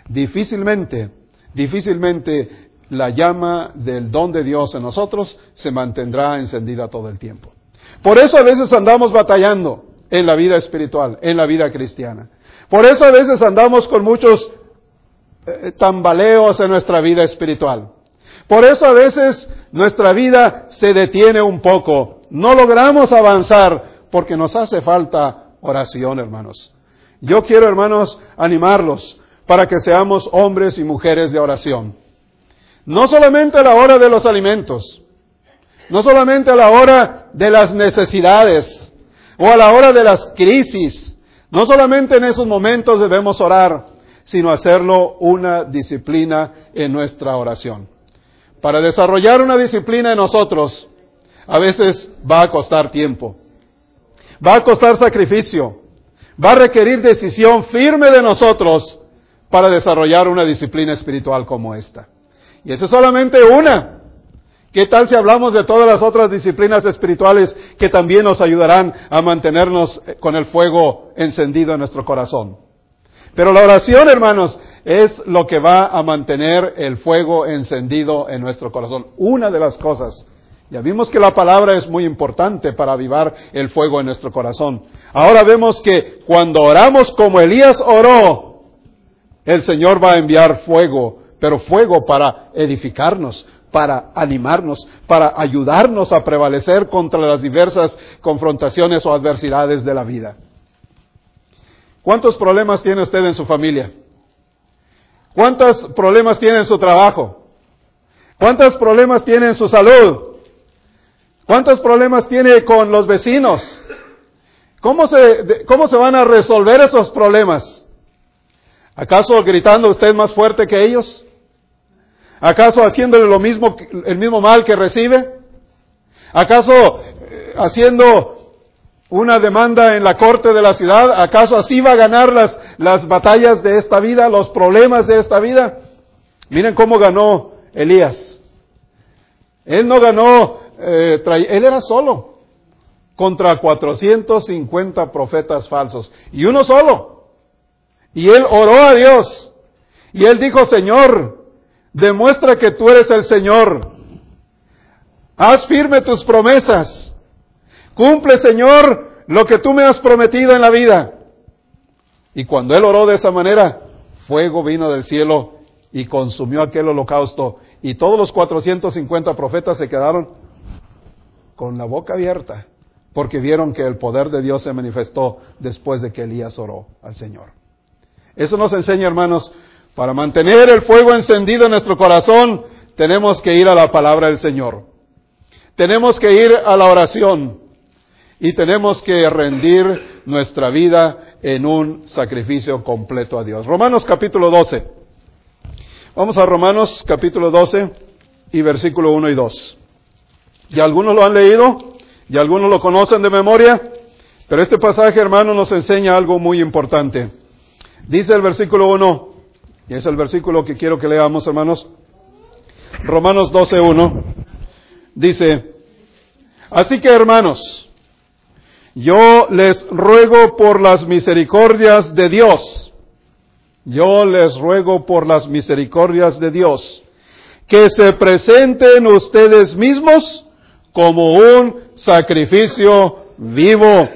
difícilmente, 0.10 1.12
difícilmente 1.54 2.70
la 2.90 3.12
llama 3.12 3.72
del 3.76 4.10
don 4.10 4.32
de 4.32 4.44
Dios 4.44 4.74
en 4.74 4.82
nosotros 4.82 5.38
se 5.54 5.70
mantendrá 5.72 6.40
encendida 6.40 6.88
todo 6.88 7.10
el 7.10 7.20
tiempo. 7.20 7.54
Por 8.02 8.18
eso 8.18 8.38
a 8.38 8.44
veces 8.44 8.74
andamos 8.74 9.12
batallando 9.12 9.86
en 10.10 10.26
la 10.26 10.36
vida 10.36 10.56
espiritual, 10.58 11.20
en 11.22 11.38
la 11.38 11.46
vida 11.46 11.72
cristiana. 11.72 12.30
Por 12.70 12.86
eso 12.86 13.06
a 13.06 13.12
veces 13.12 13.40
andamos 13.44 13.88
con 13.88 14.04
muchos 14.04 14.50
eh, 15.46 15.74
tambaleos 15.78 16.60
en 16.60 16.70
nuestra 16.70 17.02
vida 17.02 17.24
espiritual. 17.24 17.92
Por 18.48 18.64
eso 18.64 18.86
a 18.86 18.94
veces 18.94 19.50
nuestra 19.72 20.14
vida 20.14 20.68
se 20.70 20.94
detiene 20.94 21.42
un 21.42 21.60
poco. 21.62 22.22
No 22.30 22.54
logramos 22.56 23.12
avanzar 23.12 23.84
porque 24.10 24.38
nos 24.38 24.56
hace 24.56 24.82
falta 24.82 25.52
oración, 25.62 26.20
hermanos. 26.20 26.74
Yo 27.20 27.44
quiero, 27.44 27.68
hermanos, 27.68 28.20
animarlos 28.38 29.20
para 29.46 29.66
que 29.66 29.80
seamos 29.80 30.30
hombres 30.32 30.78
y 30.78 30.84
mujeres 30.84 31.32
de 31.32 31.40
oración. 31.40 31.96
No 32.86 33.08
solamente 33.08 33.58
a 33.58 33.64
la 33.64 33.76
hora 33.76 33.98
de 33.98 34.10
los 34.10 34.26
alimentos, 34.26 35.02
no 35.90 36.02
solamente 36.02 36.52
a 36.52 36.56
la 36.56 36.70
hora 36.70 37.28
de 37.34 37.50
las 37.50 37.74
necesidades 37.74 38.94
o 39.38 39.48
a 39.48 39.58
la 39.58 39.72
hora 39.72 39.92
de 39.92 40.04
las 40.04 40.26
crisis, 40.36 41.18
no 41.50 41.66
solamente 41.66 42.18
en 42.18 42.26
esos 42.26 42.46
momentos 42.46 43.00
debemos 43.00 43.42
orar, 43.42 43.88
sino 44.24 44.52
hacerlo 44.52 45.18
una 45.20 45.64
disciplina 45.64 46.52
en 46.74 46.92
nuestra 46.92 47.36
oración. 47.38 47.97
Para 48.68 48.82
desarrollar 48.82 49.42
una 49.42 49.56
disciplina 49.56 50.12
en 50.12 50.18
nosotros, 50.18 50.90
a 51.48 51.58
veces 51.58 52.12
va 52.30 52.42
a 52.42 52.52
costar 52.52 52.92
tiempo. 52.92 53.38
Va 54.46 54.56
a 54.56 54.64
costar 54.66 54.98
sacrificio. 54.98 55.84
Va 56.44 56.52
a 56.52 56.56
requerir 56.56 57.02
decisión 57.02 57.64
firme 57.64 58.12
de 58.12 58.22
nosotros 58.22 59.00
para 59.50 59.70
desarrollar 59.70 60.28
una 60.28 60.44
disciplina 60.44 60.92
espiritual 60.92 61.46
como 61.46 61.76
esta. 61.76 62.10
Y 62.66 62.74
eso 62.74 62.84
es 62.84 62.92
solamente 62.92 63.42
una. 63.42 64.02
¿Qué 64.74 64.86
tal 64.88 65.08
si 65.08 65.16
hablamos 65.16 65.54
de 65.54 65.64
todas 65.64 65.88
las 65.88 66.02
otras 66.02 66.30
disciplinas 66.30 66.84
espirituales 66.84 67.56
que 67.80 67.88
también 67.88 68.26
nos 68.26 68.42
ayudarán 68.42 68.94
a 69.10 69.22
mantenernos 69.22 70.02
con 70.20 70.36
el 70.36 70.46
fuego 70.48 71.14
encendido 71.16 71.72
en 71.72 71.80
nuestro 71.80 72.04
corazón? 72.04 72.58
Pero 73.34 73.54
la 73.54 73.62
oración, 73.62 74.10
hermanos, 74.10 74.60
es 74.88 75.22
lo 75.28 75.46
que 75.46 75.60
va 75.60 75.88
a 75.88 76.02
mantener 76.02 76.76
el 76.78 76.96
fuego 77.00 77.46
encendido 77.46 78.30
en 78.30 78.40
nuestro 78.40 78.72
corazón. 78.72 79.08
Una 79.18 79.52
de 79.52 79.60
las 79.60 79.78
cosas 79.78 80.26
ya 80.70 80.80
vimos 80.80 81.10
que 81.10 81.20
la 81.20 81.34
palabra 81.34 81.76
es 81.76 81.90
muy 81.90 82.06
importante 82.06 82.72
para 82.72 82.94
avivar 82.94 83.34
el 83.52 83.68
fuego 83.70 84.00
en 84.00 84.06
nuestro 84.06 84.32
corazón. 84.32 84.84
Ahora 85.12 85.44
vemos 85.44 85.82
que 85.82 86.20
cuando 86.26 86.62
oramos 86.62 87.12
como 87.12 87.42
Elías 87.42 87.84
oró, 87.86 88.64
el 89.44 89.62
Señor 89.62 90.02
va 90.02 90.14
a 90.14 90.18
enviar 90.20 90.62
fuego, 90.62 91.20
pero 91.38 91.60
fuego 91.60 92.06
para 92.06 92.52
edificarnos, 92.54 93.46
para 93.72 94.12
animarnos, 94.16 94.88
para 95.06 95.34
ayudarnos 95.36 96.14
a 96.14 96.24
prevalecer 96.24 96.88
contra 96.88 97.20
las 97.20 97.42
diversas 97.42 98.00
confrontaciones 98.22 99.06
o 99.06 99.12
adversidades 99.12 99.84
de 99.84 99.94
la 99.94 100.06
vida. 100.06 100.38
¿Cuántos 102.04 102.38
problemas 102.38 102.82
tiene 102.82 103.02
usted 103.02 103.26
en 103.26 103.34
su 103.34 103.46
familia? 103.46 103.92
¿Cuántos 105.38 105.90
problemas 105.90 106.40
tiene 106.40 106.58
en 106.58 106.66
su 106.66 106.80
trabajo? 106.80 107.44
¿Cuántos 108.40 108.76
problemas 108.78 109.24
tiene 109.24 109.46
en 109.46 109.54
su 109.54 109.68
salud? 109.68 110.38
¿Cuántos 111.46 111.80
problemas 111.80 112.28
tiene 112.28 112.66
con 112.66 112.92
los 112.92 113.06
vecinos? 113.06 113.80
¿Cómo 114.82 115.08
se, 115.08 115.64
¿Cómo 115.68 115.88
se 115.88 115.96
van 115.96 116.16
a 116.16 116.24
resolver 116.24 116.82
esos 116.82 117.12
problemas? 117.12 117.86
¿Acaso 118.96 119.44
gritando 119.44 119.90
usted 119.90 120.12
más 120.16 120.34
fuerte 120.34 120.66
que 120.66 120.84
ellos? 120.84 121.24
¿Acaso 122.40 122.84
haciéndole 122.84 123.28
lo 123.28 123.40
mismo, 123.40 123.76
el 124.08 124.18
mismo 124.18 124.42
mal 124.42 124.64
que 124.64 124.76
recibe? 124.76 125.36
¿Acaso 126.34 127.04
eh, 127.04 127.54
haciendo 127.56 128.37
una 129.10 129.40
demanda 129.40 129.96
en 129.96 130.04
la 130.04 130.18
corte 130.18 130.54
de 130.54 130.62
la 130.62 130.74
ciudad? 130.74 131.22
¿Acaso 131.22 131.56
así 131.58 131.82
va 131.82 131.92
a 131.92 131.96
ganar 131.96 132.32
las, 132.32 132.60
las 132.78 133.08
batallas 133.08 133.64
de 133.64 133.78
esta 133.78 134.00
vida, 134.00 134.30
los 134.30 134.50
problemas 134.50 135.08
de 135.08 135.20
esta 135.20 135.40
vida? 135.40 135.80
Miren 136.50 136.76
cómo 136.76 137.00
ganó 137.00 137.52
Elías. 137.74 138.42
Él 139.66 139.88
no 139.88 140.00
ganó 140.00 140.68
eh, 140.80 141.24
él 141.50 141.66
era 141.66 141.82
solo 141.82 142.36
contra 143.16 143.58
450 143.58 145.12
profetas 145.12 145.68
falsos 145.68 146.12
y 146.32 146.46
uno 146.46 146.64
solo. 146.64 147.32
Y 148.14 148.30
él 148.30 148.46
oró 148.50 148.76
a 148.76 148.94
Dios 148.94 149.54
y 150.14 150.26
él 150.26 150.40
dijo, 150.40 150.66
Señor, 150.66 151.46
demuestra 151.94 152.58
que 152.58 152.72
tú 152.72 152.90
eres 152.90 153.10
el 153.12 153.24
Señor. 153.24 153.92
Haz 155.36 155.66
firme 155.68 156.02
tus 156.02 156.24
promesas. 156.24 157.07
Cumple, 157.98 158.38
Señor, 158.38 159.24
lo 159.26 159.46
que 159.46 159.58
tú 159.58 159.74
me 159.74 159.84
has 159.84 160.00
prometido 160.00 160.54
en 160.54 160.62
la 160.62 160.70
vida. 160.70 161.16
Y 162.36 162.46
cuando 162.46 162.78
él 162.78 162.86
oró 162.86 163.08
de 163.08 163.16
esa 163.16 163.32
manera, 163.32 163.82
fuego 164.28 164.64
vino 164.64 164.92
del 164.92 165.04
cielo 165.04 165.56
y 165.92 166.06
consumió 166.06 166.62
aquel 166.62 166.88
holocausto. 166.90 167.58
Y 167.82 167.96
todos 167.96 168.16
los 168.16 168.32
450 168.32 169.34
profetas 169.34 169.80
se 169.80 169.90
quedaron 169.90 170.30
con 171.56 171.76
la 171.76 171.86
boca 171.86 172.14
abierta, 172.14 172.68
porque 173.14 173.40
vieron 173.40 173.74
que 173.74 173.82
el 173.82 173.98
poder 173.98 174.30
de 174.30 174.44
Dios 174.44 174.62
se 174.62 174.74
manifestó 174.74 175.40
después 175.58 176.04
de 176.04 176.12
que 176.14 176.22
Elías 176.22 176.60
oró 176.60 176.86
al 177.02 177.16
Señor. 177.16 177.54
Eso 178.36 178.58
nos 178.58 178.74
enseña, 178.74 179.08
hermanos, 179.08 179.52
para 179.96 180.14
mantener 180.14 180.70
el 180.70 180.84
fuego 180.84 181.16
encendido 181.16 181.66
en 181.66 181.72
nuestro 181.72 181.98
corazón, 181.98 182.64
tenemos 182.96 183.42
que 183.42 183.56
ir 183.56 183.68
a 183.68 183.74
la 183.74 183.90
palabra 183.90 184.28
del 184.28 184.38
Señor. 184.38 184.84
Tenemos 185.76 186.20
que 186.20 186.34
ir 186.34 186.56
a 186.56 186.78
la 186.78 186.86
oración 186.86 187.67
y 188.40 188.54
tenemos 188.54 189.02
que 189.02 189.28
rendir 189.30 190.22
nuestra 190.26 190.70
vida 190.70 191.38
en 191.42 191.66
un 191.66 192.08
sacrificio 192.08 192.84
completo 192.84 193.40
a 193.40 193.44
Dios. 193.44 193.66
Romanos 193.66 194.06
capítulo 194.06 194.52
12. 194.52 194.88
Vamos 196.16 196.38
a 196.38 196.46
Romanos 196.46 197.04
capítulo 197.08 197.50
12 197.50 197.92
y 198.52 198.62
versículo 198.62 199.12
1 199.12 199.30
y 199.30 199.36
2. 199.36 199.78
¿Y 200.70 200.80
algunos 200.80 201.16
lo 201.16 201.24
han 201.24 201.34
leído? 201.34 201.96
¿Y 202.30 202.38
algunos 202.38 202.70
lo 202.70 202.80
conocen 202.80 203.22
de 203.22 203.30
memoria? 203.30 203.82
Pero 204.48 204.62
este 204.62 204.78
pasaje, 204.78 205.20
hermano, 205.20 205.54
nos 205.54 205.72
enseña 205.72 206.16
algo 206.16 206.40
muy 206.40 206.62
importante. 206.62 207.30
Dice 208.08 208.34
el 208.34 208.42
versículo 208.42 208.88
1, 208.90 209.30
y 209.90 209.94
es 209.96 210.06
el 210.06 210.16
versículo 210.16 210.64
que 210.64 210.78
quiero 210.78 211.00
que 211.00 211.08
leamos, 211.08 211.48
hermanos. 211.48 211.90
Romanos 213.04 213.52
12, 213.52 213.80
1. 213.80 214.24
Dice, 215.16 215.76
así 216.70 217.00
que 217.00 217.10
hermanos, 217.10 217.87
yo 219.00 219.48
les 219.52 219.88
ruego 219.92 220.56
por 220.56 220.82
las 220.82 221.06
misericordias 221.06 222.16
de 222.16 222.30
Dios, 222.30 222.92
yo 223.86 224.26
les 224.26 224.58
ruego 224.58 225.06
por 225.06 225.28
las 225.28 225.48
misericordias 225.48 226.40
de 226.40 226.50
Dios, 226.50 227.04
que 227.68 227.92
se 227.92 228.14
presenten 228.14 229.06
ustedes 229.06 229.76
mismos 229.76 230.48
como 230.94 231.34
un 231.34 231.80
sacrificio 231.94 233.28
vivo, 233.38 234.10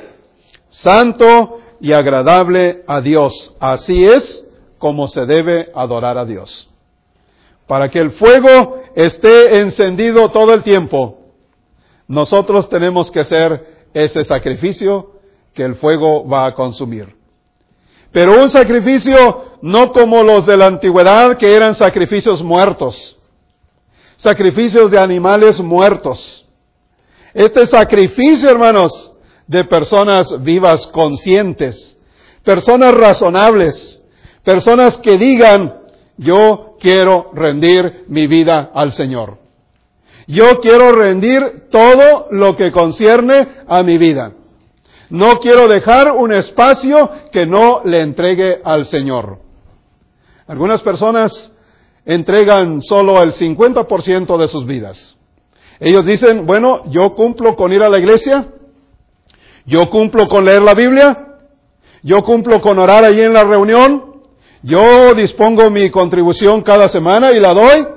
santo 0.70 1.60
y 1.80 1.91
agradable 1.91 2.84
a 2.88 3.02
Dios. 3.02 3.56
Así 3.60 4.04
es 4.04 4.48
como 4.80 5.08
se 5.08 5.28
debe 5.28 5.70
adorar 5.76 6.17
a 6.17 6.26
Dios. 6.26 6.72
Para 7.67 7.91
que 7.91 8.00
el 8.00 8.13
fuego 8.13 8.82
esté 8.96 9.60
encendido 9.60 10.32
todo 10.32 10.56
el 10.56 10.63
tiempo, 10.63 11.20
nosotros 12.08 12.67
tenemos 12.67 13.12
que 13.12 13.20
hacer 13.20 13.70
ese 13.93 14.23
sacrificio 14.23 15.12
que 15.54 15.63
el 15.63 15.75
fuego 15.75 16.27
va 16.27 16.45
a 16.45 16.54
consumir. 16.54 17.15
Pero 18.12 18.41
un 18.41 18.49
sacrificio 18.49 19.58
no 19.62 19.91
como 19.91 20.23
los 20.23 20.45
de 20.45 20.58
la 20.58 20.65
antigüedad 20.65 21.38
que 21.38 21.56
eran 21.56 21.75
sacrificios 21.75 22.43
muertos, 22.43 23.17
sacrificios 24.17 24.91
de 24.91 24.99
animales 24.99 25.60
muertos. 25.62 26.45
Este 27.34 27.65
sacrificio, 27.65 28.49
hermanos, 28.49 29.13
de 29.47 29.63
personas 29.63 30.41
vivas, 30.43 30.88
conscientes, 30.88 31.97
personas 32.43 32.93
razonables, 32.93 34.01
personas 34.43 34.97
que 34.97 35.17
digan, 35.17 35.80
yo 36.17 36.75
quiero 36.80 37.32
rendir 37.34 38.06
mi 38.08 38.27
vida 38.27 38.71
al 38.73 38.91
Señor. 38.91 39.40
Yo 40.27 40.60
quiero 40.60 40.91
rendir 40.91 41.67
todo 41.69 42.27
lo 42.31 42.55
que 42.55 42.71
concierne 42.71 43.47
a 43.67 43.84
mi 43.84 43.97
vida. 43.97 44.34
No 45.10 45.39
quiero 45.39 45.67
dejar 45.67 46.12
un 46.12 46.31
espacio 46.31 47.10
que 47.31 47.45
no 47.45 47.81
le 47.84 48.01
entregue 48.01 48.62
al 48.63 48.86
Señor. 48.86 49.39
Algunas 50.47 50.81
personas 50.81 51.53
entregan 52.05 52.81
solo 52.81 53.21
el 53.21 53.34
50% 53.34 54.38
de 54.38 54.47
sus 54.47 54.65
vidas. 54.65 55.17
Ellos 55.79 56.05
dicen, 56.05 56.45
bueno, 56.45 56.84
yo 56.91 57.15
cumplo 57.15 57.55
con 57.55 57.73
ir 57.73 57.84
a 57.84 57.89
la 57.89 57.99
iglesia, 57.99 58.47
yo 59.65 59.89
cumplo 59.89 60.27
con 60.27 60.45
leer 60.45 60.62
la 60.62 60.75
Biblia, 60.75 61.27
yo 62.03 62.23
cumplo 62.23 62.62
con 62.62 62.79
orar 62.79 63.03
allí 63.03 63.21
en 63.21 63.34
la 63.34 63.43
reunión, 63.43 64.21
yo 64.63 65.13
dispongo 65.13 65.69
mi 65.69 65.89
contribución 65.89 66.62
cada 66.62 66.88
semana 66.88 67.31
y 67.31 67.39
la 67.39 67.53
doy, 67.53 67.88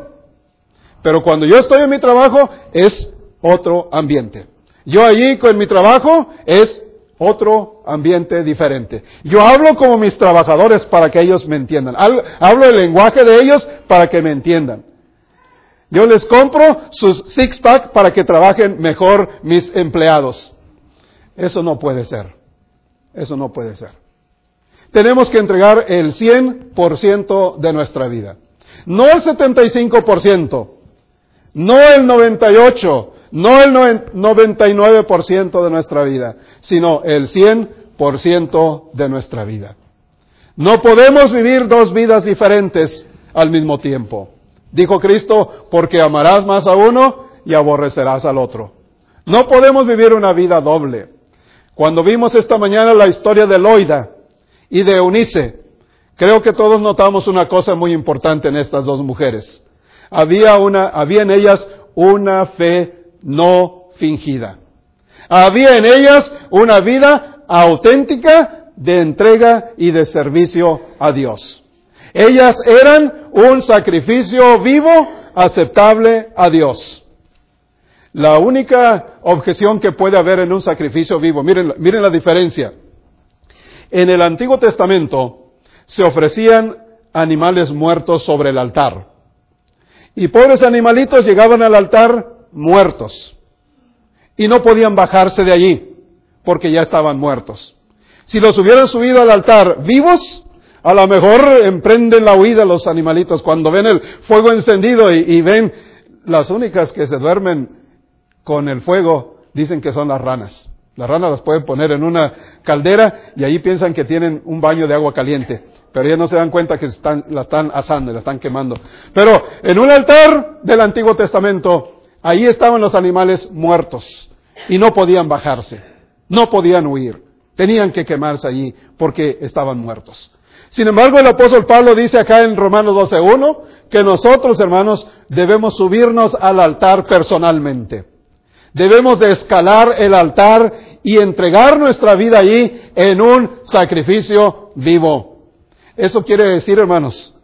pero 1.04 1.22
cuando 1.22 1.44
yo 1.44 1.58
estoy 1.58 1.82
en 1.82 1.90
mi 1.90 1.98
trabajo 1.98 2.48
es 2.72 3.12
otro 3.42 3.90
ambiente. 3.92 4.46
Yo 4.86 5.04
allí 5.04 5.36
con 5.36 5.54
mi 5.58 5.66
trabajo 5.66 6.30
es 6.46 6.82
otro 7.18 7.82
ambiente 7.84 8.42
diferente. 8.42 9.04
Yo 9.22 9.42
hablo 9.42 9.74
como 9.74 9.98
mis 9.98 10.16
trabajadores 10.16 10.86
para 10.86 11.10
que 11.10 11.20
ellos 11.20 11.46
me 11.46 11.56
entiendan. 11.56 11.94
Hablo 12.40 12.64
el 12.64 12.74
lenguaje 12.74 13.22
de 13.22 13.34
ellos 13.38 13.68
para 13.86 14.08
que 14.08 14.22
me 14.22 14.30
entiendan. 14.30 14.82
Yo 15.90 16.06
les 16.06 16.24
compro 16.24 16.80
sus 16.88 17.22
six-pack 17.28 17.92
para 17.92 18.10
que 18.10 18.24
trabajen 18.24 18.80
mejor 18.80 19.28
mis 19.42 19.76
empleados. 19.76 20.54
Eso 21.36 21.62
no 21.62 21.78
puede 21.78 22.06
ser. 22.06 22.34
Eso 23.12 23.36
no 23.36 23.52
puede 23.52 23.76
ser. 23.76 23.90
Tenemos 24.90 25.28
que 25.28 25.36
entregar 25.36 25.84
el 25.86 26.12
100% 26.14 27.58
de 27.58 27.72
nuestra 27.74 28.08
vida. 28.08 28.38
No 28.86 29.06
el 29.10 29.20
75%, 29.20 30.73
no 31.54 31.80
el 31.80 32.06
98%, 32.06 33.10
no 33.32 33.62
el 33.62 33.72
99% 33.72 35.64
de 35.64 35.70
nuestra 35.70 36.04
vida, 36.04 36.36
sino 36.60 37.02
el 37.02 37.28
100% 37.28 38.92
de 38.92 39.08
nuestra 39.08 39.44
vida. 39.44 39.76
No 40.56 40.80
podemos 40.80 41.32
vivir 41.32 41.66
dos 41.66 41.92
vidas 41.92 42.24
diferentes 42.24 43.08
al 43.32 43.50
mismo 43.50 43.78
tiempo. 43.78 44.28
Dijo 44.70 44.98
Cristo, 45.00 45.66
porque 45.70 46.00
amarás 46.00 46.44
más 46.46 46.66
a 46.66 46.72
uno 46.72 47.26
y 47.44 47.54
aborrecerás 47.54 48.24
al 48.24 48.38
otro. 48.38 48.72
No 49.26 49.46
podemos 49.46 49.86
vivir 49.86 50.12
una 50.12 50.32
vida 50.32 50.60
doble. 50.60 51.08
Cuando 51.74 52.04
vimos 52.04 52.34
esta 52.34 52.56
mañana 52.56 52.94
la 52.94 53.08
historia 53.08 53.46
de 53.46 53.58
Loida 53.58 54.10
y 54.70 54.82
de 54.82 54.92
Eunice, 54.92 55.60
creo 56.16 56.40
que 56.40 56.52
todos 56.52 56.80
notamos 56.80 57.26
una 57.26 57.48
cosa 57.48 57.74
muy 57.74 57.92
importante 57.92 58.48
en 58.48 58.56
estas 58.56 58.84
dos 58.84 59.00
mujeres. 59.02 59.63
Había 60.14 61.22
en 61.22 61.31
ellas 61.31 61.68
una 61.94 62.46
fe 62.46 63.05
no 63.22 63.88
fingida. 63.96 64.59
Había 65.29 65.77
en 65.79 65.85
ellas 65.85 66.33
una 66.50 66.81
vida 66.81 67.42
auténtica 67.48 68.70
de 68.77 69.00
entrega 69.00 69.70
y 69.77 69.90
de 69.90 70.05
servicio 70.05 70.81
a 70.98 71.11
Dios. 71.12 71.64
Ellas 72.12 72.57
eran 72.64 73.29
un 73.33 73.61
sacrificio 73.61 74.61
vivo 74.61 75.09
aceptable 75.35 76.29
a 76.37 76.48
Dios. 76.48 77.05
La 78.12 78.38
única 78.38 79.18
objeción 79.22 79.81
que 79.81 79.90
puede 79.90 80.16
haber 80.16 80.38
en 80.38 80.53
un 80.53 80.62
sacrificio 80.62 81.18
vivo, 81.18 81.42
miren, 81.42 81.74
miren 81.79 82.03
la 82.03 82.11
diferencia. 82.11 82.72
En 83.90 84.09
el 84.11 84.22
Antiguo 84.22 84.59
Testamento 84.59 85.55
se 85.85 86.05
ofrecían 86.05 86.77
animales 87.12 87.72
muertos 87.72 88.22
sobre 88.24 88.50
el 88.50 88.59
altar. 88.59 89.13
Y 90.14 90.29
pobres 90.29 90.62
animalitos 90.62 91.24
llegaban 91.27 91.62
al 91.62 91.74
altar 91.74 92.46
muertos. 92.53 93.37
Y 94.37 94.48
no 94.48 94.62
podían 94.62 94.94
bajarse 94.94 95.44
de 95.44 95.53
allí, 95.53 95.96
porque 96.44 96.70
ya 96.70 96.83
estaban 96.83 97.18
muertos. 97.18 97.77
Si 98.27 98.40
los 98.40 98.57
hubieran 98.59 98.88
subido 98.88 99.20
al 99.20 99.31
altar 99.31 99.83
vivos, 99.85 100.44
a 100.83 100.94
lo 100.94 101.07
mejor 101.07 101.40
emprenden 101.64 102.24
la 102.24 102.35
huida 102.35 102.64
los 102.64 102.87
animalitos 102.87 103.42
cuando 103.42 103.70
ven 103.70 103.87
el 103.87 104.00
fuego 104.22 104.53
encendido 104.53 105.12
y, 105.12 105.24
y 105.27 105.42
ven 105.42 105.72
las 106.27 106.50
únicas 106.50 106.92
que 106.92 107.07
se 107.07 107.18
duermen 107.18 107.68
con 108.42 108.68
el 108.68 108.83
fuego, 108.83 109.42
dicen 109.53 109.81
que 109.81 109.92
son 109.92 110.09
las 110.09 110.20
ranas. 110.20 110.70
Las 110.96 111.09
ranas 111.09 111.31
las 111.31 111.40
pueden 111.40 111.64
poner 111.64 111.90
en 111.92 112.05
una 112.05 112.33
caldera 112.62 113.33
y 113.35 113.44
ahí 113.44 113.59
piensan 113.59 113.92
que 113.92 114.05
tienen 114.05 114.42
un 114.44 114.61
baño 114.61 114.87
de 114.87 114.94
agua 114.94 115.12
caliente, 115.12 115.64
pero 115.94 116.09
ellos 116.09 116.18
no 116.18 116.26
se 116.26 116.35
dan 116.35 116.50
cuenta 116.50 116.76
que 116.76 116.88
la 117.30 117.42
están 117.42 117.70
asando 117.72 118.12
la 118.12 118.18
están 118.18 118.40
quemando. 118.40 118.76
Pero 119.12 119.44
en 119.62 119.78
un 119.78 119.92
altar 119.92 120.59
del 120.61 120.80
Antiguo 120.80 121.14
Testamento, 121.14 122.00
ahí 122.20 122.46
estaban 122.46 122.80
los 122.80 122.96
animales 122.96 123.48
muertos 123.52 124.28
y 124.68 124.76
no 124.76 124.92
podían 124.92 125.28
bajarse, 125.28 125.85
no 126.28 126.50
podían 126.50 126.88
huir, 126.88 127.22
tenían 127.54 127.92
que 127.92 128.04
quemarse 128.04 128.48
allí 128.48 128.74
porque 128.98 129.38
estaban 129.40 129.78
muertos. 129.78 130.33
Sin 130.68 130.88
embargo, 130.88 131.20
el 131.20 131.28
apóstol 131.28 131.64
Pablo 131.64 131.94
dice 131.94 132.18
acá 132.18 132.42
en 132.42 132.57
Romanos 132.57 132.96
12.1 133.12 133.59
que 133.88 134.02
nosotros, 134.02 134.59
hermanos, 134.59 135.07
debemos 135.28 135.76
subirnos 135.76 136.35
al 136.35 136.59
altar 136.59 137.07
personalmente. 137.07 138.04
Debemos 138.72 139.20
de 139.20 139.30
escalar 139.30 139.94
el 139.96 140.12
altar 140.12 140.72
y 141.04 141.18
entregar 141.18 141.78
nuestra 141.78 142.16
vida 142.16 142.40
allí 142.40 142.80
en 142.96 143.20
un 143.20 143.61
sacrificio 143.62 144.72
vivo. 144.74 145.34
Eso 145.96 146.24
quiere 146.24 146.50
decir, 146.50 146.78
hermanos, 146.78 147.35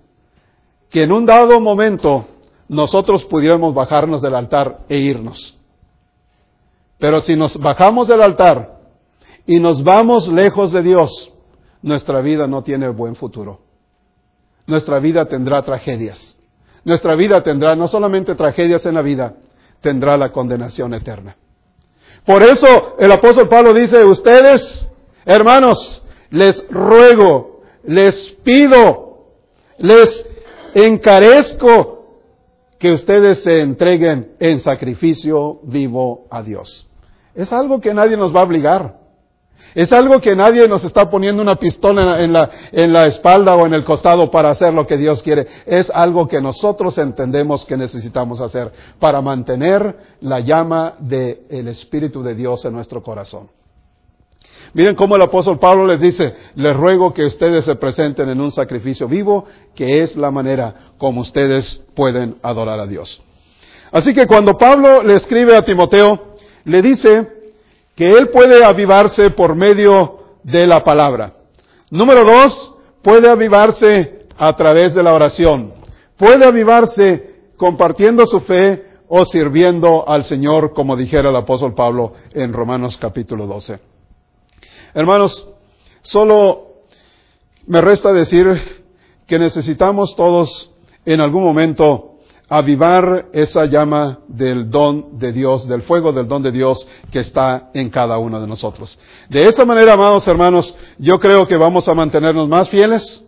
que 0.90 1.04
en 1.04 1.12
un 1.12 1.26
dado 1.26 1.60
momento 1.60 2.26
nosotros 2.68 3.24
pudiéramos 3.24 3.74
bajarnos 3.74 4.22
del 4.22 4.34
altar 4.34 4.80
e 4.88 4.98
irnos. 4.98 5.56
Pero 6.98 7.20
si 7.20 7.36
nos 7.36 7.56
bajamos 7.56 8.08
del 8.08 8.22
altar 8.22 8.80
y 9.46 9.58
nos 9.58 9.82
vamos 9.82 10.28
lejos 10.28 10.72
de 10.72 10.82
Dios, 10.82 11.32
nuestra 11.82 12.20
vida 12.20 12.46
no 12.46 12.62
tiene 12.62 12.88
buen 12.88 13.16
futuro. 13.16 13.60
Nuestra 14.66 14.98
vida 14.98 15.24
tendrá 15.24 15.62
tragedias. 15.62 16.38
Nuestra 16.84 17.14
vida 17.14 17.42
tendrá 17.42 17.74
no 17.74 17.86
solamente 17.86 18.34
tragedias 18.34 18.84
en 18.86 18.94
la 18.94 19.02
vida, 19.02 19.34
tendrá 19.80 20.16
la 20.16 20.32
condenación 20.32 20.94
eterna. 20.94 21.36
Por 22.24 22.42
eso 22.42 22.96
el 22.98 23.10
apóstol 23.12 23.48
Pablo 23.48 23.72
dice, 23.72 24.04
ustedes, 24.04 24.88
hermanos, 25.24 26.02
les 26.30 26.66
ruego, 26.70 27.59
les 27.90 28.31
pido, 28.44 29.33
les 29.79 30.24
encarezco 30.74 32.20
que 32.79 32.92
ustedes 32.92 33.42
se 33.42 33.61
entreguen 33.61 34.37
en 34.38 34.61
sacrificio 34.61 35.59
vivo 35.64 36.29
a 36.31 36.42
Dios. 36.42 36.88
Es 37.35 37.53
algo 37.53 37.81
que 37.81 37.92
nadie 37.92 38.16
nos 38.16 38.35
va 38.35 38.40
a 38.40 38.44
obligar. 38.44 39.00
Es 39.74 39.92
algo 39.92 40.20
que 40.20 40.37
nadie 40.37 40.68
nos 40.68 40.85
está 40.85 41.11
poniendo 41.11 41.42
una 41.42 41.57
pistola 41.57 42.20
en 42.22 42.33
la, 42.92 43.07
espalda 43.07 43.57
o 43.57 43.66
en 43.66 43.74
el 43.74 43.85
costado 43.85 44.31
para 44.31 44.50
hacer 44.50 44.72
lo 44.72 44.87
que 44.87 44.96
Dios 44.96 45.20
quiere. 45.22 45.48
Es 45.66 45.90
algo 45.90 46.29
que 46.29 46.40
nosotros 46.40 46.96
entendemos 46.96 47.66
que 47.66 47.76
necesitamos 47.76 48.40
hacer 48.40 48.72
para 49.00 49.20
mantener 49.20 49.96
la 50.20 50.38
llama 50.38 50.94
del 51.00 51.66
Espíritu 51.68 52.22
de 52.22 52.37
Dios 52.37 52.64
en 52.64 52.72
nuestro 52.72 53.03
corazón. 53.03 53.48
Miren 54.72 54.94
cómo 54.94 55.16
el 55.16 55.22
apóstol 55.22 55.59
Pablo 55.59 55.87
les 55.87 56.00
dice, 56.00 56.35
les 56.54 56.76
ruego 56.76 57.12
que 57.12 57.24
ustedes 57.24 57.64
se 57.64 57.74
presenten 57.74 58.28
en 58.28 58.40
un 58.40 58.52
sacrificio 58.52 59.09
vivo, 59.09 59.44
que 59.74 60.02
es 60.02 60.16
la 60.16 60.30
manera 60.30 60.92
como 60.96 61.22
ustedes 61.22 61.85
pueden 61.94 62.37
adorar 62.42 62.78
a 62.78 62.87
Dios. 62.87 63.20
Así 63.90 64.14
que 64.14 64.26
cuando 64.26 64.56
Pablo 64.56 65.02
le 65.02 65.14
escribe 65.14 65.56
a 65.56 65.64
Timoteo, 65.64 66.35
le 66.64 66.83
dice 66.83 67.28
que 67.96 68.04
él 68.04 68.28
puede 68.28 68.64
avivarse 68.64 69.30
por 69.30 69.56
medio 69.56 70.20
de 70.44 70.66
la 70.66 70.85
palabra. 70.85 71.33
Número 71.90 72.24
dos, 72.24 72.74
puede 73.02 73.28
avivarse 73.28 74.26
a 74.38 74.54
través 74.54 74.94
de 74.94 75.02
la 75.02 75.12
oración. 75.12 75.74
Puede 76.16 76.44
avivarse 76.44 77.35
compartiendo 77.56 78.24
su 78.26 78.40
fe 78.40 78.85
o 79.09 79.24
sirviendo 79.24 80.09
al 80.09 80.22
Señor, 80.22 80.72
como 80.72 80.96
dijera 80.96 81.30
el 81.30 81.37
apóstol 81.37 81.74
Pablo 81.74 82.12
en 82.33 82.52
Romanos 82.52 82.96
capítulo 82.96 83.46
12. 83.46 83.89
Hermanos, 84.92 85.48
solo 86.03 86.83
me 87.66 87.81
resta 87.81 88.12
decir 88.12 88.83
que 89.26 89.38
necesitamos 89.38 90.16
todos 90.16 90.72
en 91.05 91.20
algún 91.20 91.44
momento 91.44 92.16
avivar 92.48 93.29
esa 93.33 93.66
llama 93.66 94.18
del 94.26 94.68
don 94.68 95.20
de 95.20 95.31
Dios, 95.31 95.68
del 95.68 95.83
fuego 95.83 96.12
del 96.12 96.26
don 96.26 96.42
de 96.42 96.50
Dios 96.50 96.88
que 97.12 97.20
está 97.20 97.70
en 97.72 97.90
cada 97.90 98.18
uno 98.18 98.40
de 98.40 98.48
nosotros. 98.48 98.98
De 99.29 99.46
esa 99.46 99.64
manera, 99.64 99.92
amados 99.92 100.26
hermanos, 100.26 100.76
yo 100.98 101.20
creo 101.20 101.46
que 101.46 101.57
vamos 101.57 101.88
a 101.88 101.94
mantenernos 101.94 102.48
más 102.48 102.68
fieles, 102.68 103.24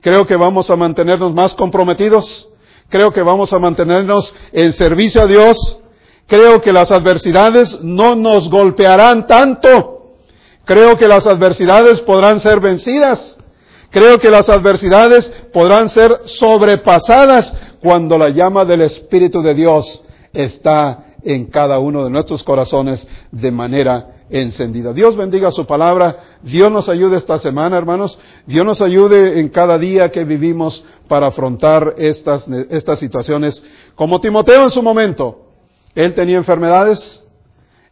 creo 0.00 0.26
que 0.26 0.34
vamos 0.34 0.68
a 0.68 0.74
mantenernos 0.74 1.32
más 1.32 1.54
comprometidos, 1.54 2.48
creo 2.88 3.12
que 3.12 3.22
vamos 3.22 3.52
a 3.52 3.60
mantenernos 3.60 4.34
en 4.50 4.72
servicio 4.72 5.22
a 5.22 5.26
Dios, 5.26 5.80
creo 6.26 6.60
que 6.60 6.72
las 6.72 6.90
adversidades 6.90 7.80
no 7.82 8.16
nos 8.16 8.50
golpearán 8.50 9.28
tanto 9.28 9.95
Creo 10.66 10.98
que 10.98 11.06
las 11.06 11.26
adversidades 11.26 12.00
podrán 12.00 12.40
ser 12.40 12.60
vencidas. 12.60 13.38
Creo 13.90 14.18
que 14.18 14.30
las 14.30 14.50
adversidades 14.50 15.32
podrán 15.52 15.88
ser 15.88 16.22
sobrepasadas 16.24 17.56
cuando 17.80 18.18
la 18.18 18.30
llama 18.30 18.64
del 18.64 18.82
Espíritu 18.82 19.40
de 19.42 19.54
Dios 19.54 20.04
está 20.32 21.04
en 21.22 21.46
cada 21.46 21.78
uno 21.78 22.04
de 22.04 22.10
nuestros 22.10 22.42
corazones 22.42 23.06
de 23.30 23.50
manera 23.52 24.08
encendida. 24.28 24.92
Dios 24.92 25.16
bendiga 25.16 25.52
su 25.52 25.66
palabra. 25.66 26.16
Dios 26.42 26.70
nos 26.70 26.88
ayude 26.88 27.16
esta 27.16 27.38
semana, 27.38 27.78
hermanos. 27.78 28.18
Dios 28.44 28.66
nos 28.66 28.82
ayude 28.82 29.38
en 29.38 29.48
cada 29.50 29.78
día 29.78 30.10
que 30.10 30.24
vivimos 30.24 30.84
para 31.06 31.28
afrontar 31.28 31.94
estas, 31.96 32.48
estas 32.70 32.98
situaciones. 32.98 33.64
Como 33.94 34.20
Timoteo 34.20 34.64
en 34.64 34.70
su 34.70 34.82
momento, 34.82 35.46
él 35.94 36.12
tenía 36.14 36.38
enfermedades, 36.38 37.24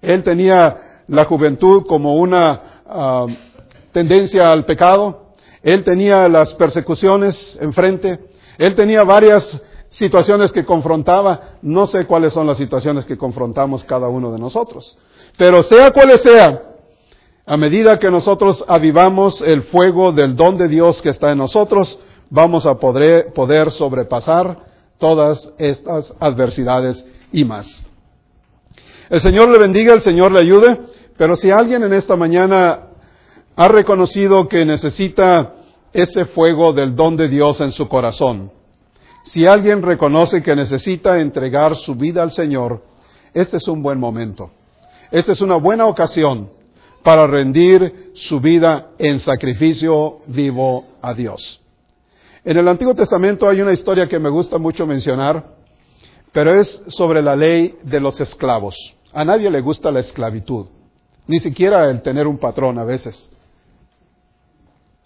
él 0.03 0.25
tenía 0.25 0.84
la 1.09 1.25
juventud 1.25 1.85
como 1.87 2.17
una 2.17 2.83
ah, 2.87 3.27
tendencia 3.93 4.51
al 4.51 4.65
pecado. 4.65 5.33
Él 5.63 5.85
tenía 5.85 6.29
las 6.29 6.55
persecuciones 6.55 7.59
enfrente. 7.61 8.19
Él 8.59 8.75
tenía 8.75 9.03
varias 9.03 9.61
situaciones 9.89 10.53
que 10.53 10.65
confrontaba. 10.65 11.59
No 11.63 11.87
sé 11.87 12.07
cuáles 12.07 12.33
son 12.33 12.47
las 12.47 12.59
situaciones 12.59 13.07
que 13.07 13.17
confrontamos 13.17 13.85
cada 13.85 14.09
uno 14.09 14.33
de 14.33 14.39
nosotros. 14.39 14.99
Pero 15.37 15.63
sea 15.63 15.91
cuales 15.91 16.21
sea, 16.21 16.63
a 17.47 17.57
medida 17.57 17.99
que 17.99 18.11
nosotros 18.11 18.65
avivamos 18.69 19.41
el 19.43 19.63
fuego 19.65 20.13
del 20.13 20.37
don 20.37 20.57
de 20.57 20.69
Dios 20.69 21.03
que 21.03 21.11
está 21.11 21.33
en 21.33 21.39
nosotros, 21.39 21.99
vamos 22.31 22.67
a 22.67 22.75
poder, 22.75 23.33
poder 23.33 23.71
sobrepasar 23.71 24.59
todas 24.99 25.53
estas 25.59 26.15
adversidades 26.21 27.07
y 27.33 27.45
más. 27.45 27.85
El 29.11 29.21
Señor 29.21 29.51
le 29.51 29.59
bendiga, 29.59 29.93
el 29.93 30.01
Señor 30.01 30.33
le 30.33 30.41
ayude. 30.41 30.79
Pero 31.17 31.37
si 31.37 31.51
alguien 31.51 31.83
en 31.85 31.93
esta 31.93 32.17
mañana 32.17 32.89
ha 33.57 33.69
reconocido 33.69 34.49
que 34.49 34.65
necesita 34.65 35.55
ese 35.93 36.25
fuego 36.25 36.73
del 36.73 36.97
don 36.97 37.17
de 37.17 37.29
Dios 37.29 37.61
en 37.61 37.71
su 37.71 37.89
corazón, 37.89 38.51
si 39.23 39.47
alguien 39.47 39.81
reconoce 39.81 40.43
que 40.43 40.57
necesita 40.57 41.21
entregar 41.21 41.77
su 41.77 41.95
vida 41.95 42.23
al 42.23 42.31
Señor, 42.31 42.83
este 43.33 43.57
es 43.57 43.69
un 43.69 43.83
buen 43.83 43.99
momento. 43.99 44.51
Esta 45.11 45.33
es 45.33 45.41
una 45.41 45.57
buena 45.57 45.87
ocasión 45.87 46.51
para 47.03 47.27
rendir 47.27 48.11
su 48.15 48.41
vida 48.41 48.91
en 48.99 49.21
sacrificio 49.21 50.23
vivo 50.27 50.85
a 51.01 51.15
Dios. 51.15 51.61
En 52.45 52.59
el 52.59 52.69
Antiguo 52.69 52.95
Testamento 52.95 53.49
hay 53.49 53.61
una 53.61 53.73
historia 53.73 54.09
que 54.09 54.19
me 54.19 54.29
gusta 54.29 54.59
mucho 54.59 54.87
mencionar, 54.87 55.55
pero 56.33 56.59
es 56.59 56.83
sobre 56.89 57.23
la 57.23 57.37
ley 57.37 57.77
de 57.85 58.01
los 58.01 58.21
esclavos. 58.21 58.77
A 59.13 59.25
nadie 59.25 59.51
le 59.51 59.61
gusta 59.61 59.91
la 59.91 60.01
esclavitud. 60.01 60.67
Ni 61.27 61.39
siquiera 61.39 61.91
el 61.91 62.03
tener 62.03 62.27
un 62.27 62.39
patrón 62.39 62.79
a 62.79 62.85
veces. 62.85 63.31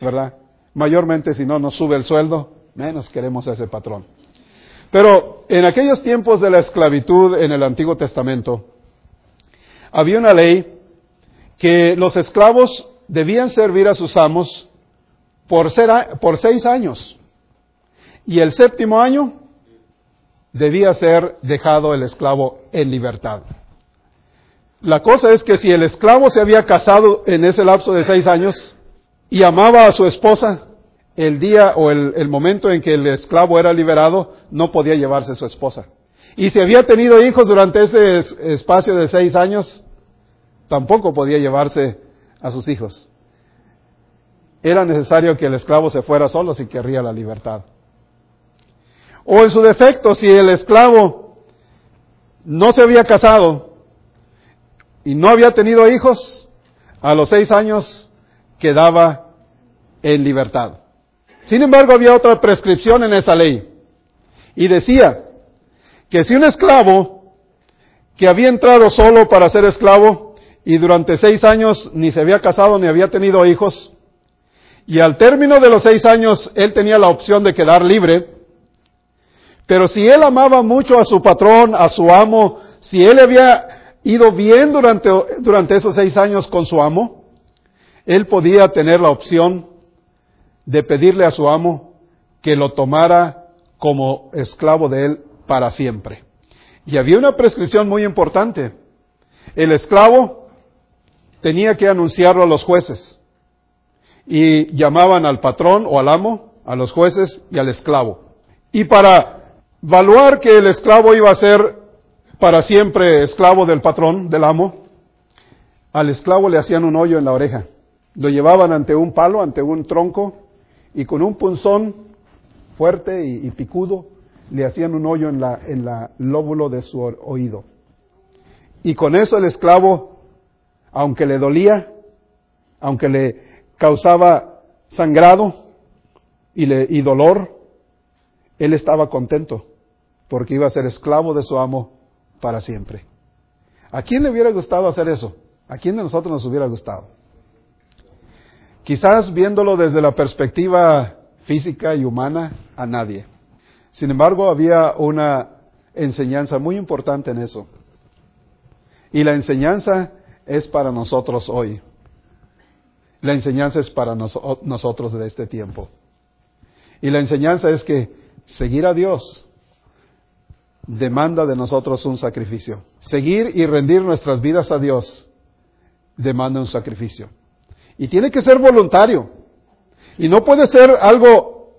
¿Verdad? 0.00 0.34
Mayormente 0.74 1.34
si 1.34 1.44
no 1.46 1.58
nos 1.58 1.74
sube 1.74 1.96
el 1.96 2.04
sueldo, 2.04 2.52
menos 2.74 3.08
queremos 3.08 3.46
a 3.48 3.52
ese 3.52 3.66
patrón. 3.66 4.04
Pero 4.90 5.44
en 5.48 5.64
aquellos 5.64 6.02
tiempos 6.02 6.40
de 6.40 6.50
la 6.50 6.60
esclavitud 6.60 7.36
en 7.36 7.52
el 7.52 7.62
Antiguo 7.62 7.96
Testamento, 7.96 8.64
había 9.90 10.18
una 10.18 10.32
ley 10.32 10.78
que 11.58 11.96
los 11.96 12.16
esclavos 12.16 12.88
debían 13.08 13.50
servir 13.50 13.88
a 13.88 13.94
sus 13.94 14.16
amos 14.16 14.68
por, 15.46 15.70
ser, 15.70 15.90
por 16.20 16.36
seis 16.38 16.64
años. 16.64 17.18
Y 18.24 18.40
el 18.40 18.52
séptimo 18.52 19.00
año 19.00 19.34
debía 20.52 20.92
ser 20.94 21.36
dejado 21.42 21.94
el 21.94 22.02
esclavo 22.02 22.60
en 22.72 22.90
libertad. 22.90 23.42
La 24.80 25.02
cosa 25.02 25.32
es 25.32 25.42
que 25.42 25.56
si 25.56 25.72
el 25.72 25.82
esclavo 25.82 26.30
se 26.30 26.40
había 26.40 26.64
casado 26.64 27.24
en 27.26 27.44
ese 27.44 27.64
lapso 27.64 27.92
de 27.92 28.04
seis 28.04 28.26
años 28.26 28.76
y 29.28 29.42
amaba 29.42 29.86
a 29.86 29.92
su 29.92 30.06
esposa, 30.06 30.68
el 31.16 31.40
día 31.40 31.72
o 31.74 31.90
el, 31.90 32.28
momento 32.28 32.70
en 32.70 32.80
que 32.80 32.94
el 32.94 33.04
esclavo 33.08 33.58
era 33.58 33.72
liberado, 33.72 34.34
no 34.52 34.70
podía 34.70 34.94
llevarse 34.94 35.32
a 35.32 35.34
su 35.34 35.46
esposa. 35.46 35.86
Y 36.36 36.50
si 36.50 36.60
había 36.60 36.86
tenido 36.86 37.20
hijos 37.20 37.48
durante 37.48 37.82
ese 37.82 38.18
espacio 38.52 38.94
de 38.94 39.08
seis 39.08 39.34
años, 39.34 39.82
tampoco 40.68 41.12
podía 41.12 41.38
llevarse 41.38 41.98
a 42.40 42.52
sus 42.52 42.68
hijos. 42.68 43.10
Era 44.62 44.84
necesario 44.84 45.36
que 45.36 45.46
el 45.46 45.54
esclavo 45.54 45.90
se 45.90 46.02
fuera 46.02 46.28
solo 46.28 46.54
si 46.54 46.66
querría 46.66 47.02
la 47.02 47.12
libertad. 47.12 47.62
O 49.24 49.42
en 49.42 49.50
su 49.50 49.60
defecto, 49.60 50.14
si 50.14 50.30
el 50.30 50.48
esclavo 50.50 51.38
no 52.44 52.70
se 52.70 52.82
había 52.82 53.02
casado 53.02 53.67
y 55.08 55.14
no 55.14 55.30
había 55.30 55.52
tenido 55.52 55.88
hijos, 55.88 56.50
a 57.00 57.14
los 57.14 57.30
seis 57.30 57.50
años 57.50 58.10
quedaba 58.58 59.28
en 60.02 60.22
libertad. 60.22 60.80
Sin 61.46 61.62
embargo, 61.62 61.94
había 61.94 62.14
otra 62.14 62.38
prescripción 62.42 63.02
en 63.02 63.14
esa 63.14 63.34
ley. 63.34 63.72
Y 64.54 64.68
decía 64.68 65.24
que 66.10 66.24
si 66.24 66.34
un 66.34 66.44
esclavo 66.44 67.32
que 68.18 68.28
había 68.28 68.50
entrado 68.50 68.90
solo 68.90 69.30
para 69.30 69.48
ser 69.48 69.64
esclavo 69.64 70.34
y 70.62 70.76
durante 70.76 71.16
seis 71.16 71.42
años 71.42 71.90
ni 71.94 72.12
se 72.12 72.20
había 72.20 72.40
casado 72.40 72.78
ni 72.78 72.86
había 72.86 73.08
tenido 73.08 73.46
hijos, 73.46 73.94
y 74.86 75.00
al 75.00 75.16
término 75.16 75.58
de 75.58 75.70
los 75.70 75.84
seis 75.84 76.04
años 76.04 76.52
él 76.54 76.74
tenía 76.74 76.98
la 76.98 77.08
opción 77.08 77.42
de 77.44 77.54
quedar 77.54 77.82
libre, 77.82 78.26
pero 79.64 79.88
si 79.88 80.06
él 80.06 80.22
amaba 80.22 80.60
mucho 80.60 80.98
a 80.98 81.04
su 81.06 81.22
patrón, 81.22 81.74
a 81.74 81.88
su 81.88 82.10
amo, 82.10 82.60
si 82.80 83.02
él 83.02 83.18
había 83.18 83.77
ido 84.08 84.32
bien 84.32 84.72
durante, 84.72 85.10
durante 85.40 85.76
esos 85.76 85.94
seis 85.94 86.16
años 86.16 86.46
con 86.46 86.64
su 86.64 86.80
amo, 86.80 87.24
él 88.06 88.26
podía 88.26 88.68
tener 88.68 89.00
la 89.00 89.10
opción 89.10 89.66
de 90.64 90.82
pedirle 90.82 91.26
a 91.26 91.30
su 91.30 91.46
amo 91.48 91.92
que 92.40 92.56
lo 92.56 92.70
tomara 92.70 93.48
como 93.76 94.30
esclavo 94.32 94.88
de 94.88 95.04
él 95.04 95.20
para 95.46 95.70
siempre. 95.70 96.24
Y 96.86 96.96
había 96.96 97.18
una 97.18 97.36
prescripción 97.36 97.86
muy 97.86 98.02
importante. 98.02 98.72
El 99.54 99.72
esclavo 99.72 100.48
tenía 101.42 101.76
que 101.76 101.86
anunciarlo 101.86 102.42
a 102.42 102.46
los 102.46 102.64
jueces. 102.64 103.20
Y 104.26 104.74
llamaban 104.74 105.26
al 105.26 105.40
patrón 105.40 105.84
o 105.86 106.00
al 106.00 106.08
amo, 106.08 106.54
a 106.64 106.74
los 106.76 106.92
jueces 106.92 107.44
y 107.50 107.58
al 107.58 107.68
esclavo. 107.68 108.24
Y 108.72 108.84
para 108.84 109.60
evaluar 109.82 110.40
que 110.40 110.56
el 110.56 110.66
esclavo 110.66 111.14
iba 111.14 111.30
a 111.30 111.34
ser 111.34 111.87
para 112.38 112.62
siempre 112.62 113.24
esclavo 113.24 113.66
del 113.66 113.80
patrón, 113.80 114.28
del 114.28 114.44
amo, 114.44 114.84
al 115.92 116.08
esclavo 116.08 116.48
le 116.48 116.58
hacían 116.58 116.84
un 116.84 116.94
hoyo 116.94 117.18
en 117.18 117.24
la 117.24 117.32
oreja. 117.32 117.64
Lo 118.14 118.28
llevaban 118.28 118.72
ante 118.72 118.94
un 118.94 119.12
palo, 119.12 119.42
ante 119.42 119.60
un 119.60 119.84
tronco, 119.84 120.34
y 120.94 121.04
con 121.04 121.22
un 121.22 121.34
punzón 121.34 121.94
fuerte 122.76 123.26
y, 123.26 123.50
picudo 123.50 124.06
le 124.50 124.64
hacían 124.64 124.94
un 124.94 125.04
hoyo 125.04 125.28
en 125.28 125.40
la, 125.40 125.60
en 125.66 125.84
la 125.84 126.12
lóbulo 126.18 126.68
de 126.68 126.82
su 126.82 127.00
oído. 127.00 127.64
Y 128.82 128.94
con 128.94 129.14
eso 129.16 129.36
el 129.36 129.44
esclavo, 129.44 130.20
aunque 130.92 131.26
le 131.26 131.38
dolía, 131.38 131.92
aunque 132.80 133.08
le 133.08 133.42
causaba 133.76 134.62
sangrado 134.88 135.66
y, 136.54 136.66
le, 136.66 136.86
y 136.88 137.02
dolor, 137.02 137.58
él 138.58 138.72
estaba 138.72 139.10
contento 139.10 139.66
porque 140.28 140.54
iba 140.54 140.66
a 140.66 140.70
ser 140.70 140.86
esclavo 140.86 141.34
de 141.34 141.42
su 141.42 141.58
amo 141.58 141.97
para 142.40 142.60
siempre. 142.60 143.04
¿A 143.90 144.02
quién 144.02 144.22
le 144.22 144.30
hubiera 144.30 144.50
gustado 144.50 144.88
hacer 144.88 145.08
eso? 145.08 145.36
¿A 145.68 145.76
quién 145.76 145.96
de 145.96 146.02
nosotros 146.02 146.32
nos 146.32 146.46
hubiera 146.46 146.66
gustado? 146.66 147.08
Quizás 148.84 149.32
viéndolo 149.32 149.76
desde 149.76 150.00
la 150.00 150.14
perspectiva 150.14 151.16
física 151.42 151.94
y 151.94 152.04
humana, 152.04 152.52
a 152.76 152.86
nadie. 152.86 153.26
Sin 153.90 154.10
embargo, 154.10 154.50
había 154.50 154.92
una 154.96 155.48
enseñanza 155.94 156.58
muy 156.58 156.76
importante 156.76 157.30
en 157.30 157.38
eso. 157.38 157.66
Y 159.12 159.24
la 159.24 159.34
enseñanza 159.34 160.12
es 160.46 160.68
para 160.68 160.92
nosotros 160.92 161.48
hoy. 161.48 161.80
La 163.20 163.32
enseñanza 163.32 163.80
es 163.80 163.90
para 163.90 164.14
nosotros 164.14 165.12
de 165.12 165.26
este 165.26 165.46
tiempo. 165.46 165.88
Y 167.00 167.10
la 167.10 167.18
enseñanza 167.18 167.70
es 167.70 167.82
que 167.84 168.10
seguir 168.46 168.86
a 168.86 168.94
Dios 168.94 169.47
demanda 170.88 171.44
de 171.44 171.54
nosotros 171.54 172.04
un 172.06 172.16
sacrificio. 172.16 172.82
Seguir 173.00 173.52
y 173.54 173.66
rendir 173.66 174.02
nuestras 174.02 174.40
vidas 174.40 174.72
a 174.72 174.78
Dios 174.78 175.30
demanda 176.16 176.58
un 176.58 176.66
sacrificio. 176.66 177.28
Y 177.98 178.08
tiene 178.08 178.30
que 178.30 178.40
ser 178.40 178.58
voluntario. 178.58 179.30
Y 180.16 180.28
no 180.28 180.44
puede 180.44 180.66
ser 180.66 180.90
algo 181.00 181.74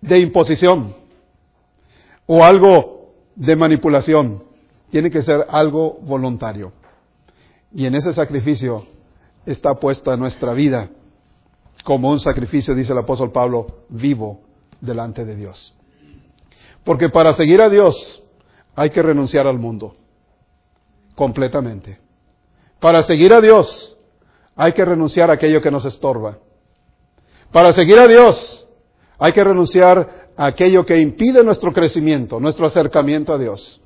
de 0.00 0.18
imposición 0.20 0.94
o 2.26 2.44
algo 2.44 3.14
de 3.34 3.56
manipulación. 3.56 4.44
Tiene 4.90 5.10
que 5.10 5.22
ser 5.22 5.46
algo 5.48 5.98
voluntario. 6.02 6.72
Y 7.74 7.86
en 7.86 7.94
ese 7.94 8.12
sacrificio 8.12 8.86
está 9.46 9.74
puesta 9.74 10.16
nuestra 10.16 10.52
vida 10.52 10.90
como 11.84 12.10
un 12.10 12.20
sacrificio, 12.20 12.74
dice 12.74 12.92
el 12.92 12.98
apóstol 12.98 13.32
Pablo, 13.32 13.84
vivo 13.88 14.40
delante 14.80 15.24
de 15.24 15.36
Dios. 15.36 15.74
Porque 16.84 17.08
para 17.08 17.32
seguir 17.32 17.62
a 17.62 17.70
Dios 17.70 18.21
hay 18.74 18.90
que 18.90 19.02
renunciar 19.02 19.46
al 19.46 19.58
mundo 19.58 19.96
completamente. 21.14 21.98
Para 22.80 23.02
seguir 23.02 23.32
a 23.32 23.40
Dios 23.40 23.96
hay 24.56 24.72
que 24.72 24.84
renunciar 24.84 25.30
a 25.30 25.34
aquello 25.34 25.60
que 25.60 25.70
nos 25.70 25.84
estorba. 25.84 26.38
Para 27.50 27.72
seguir 27.72 27.98
a 27.98 28.08
Dios 28.08 28.66
hay 29.18 29.32
que 29.32 29.44
renunciar 29.44 30.30
a 30.36 30.46
aquello 30.46 30.84
que 30.84 30.98
impide 30.98 31.44
nuestro 31.44 31.72
crecimiento, 31.72 32.40
nuestro 32.40 32.66
acercamiento 32.66 33.32
a 33.32 33.38
Dios. 33.38 33.80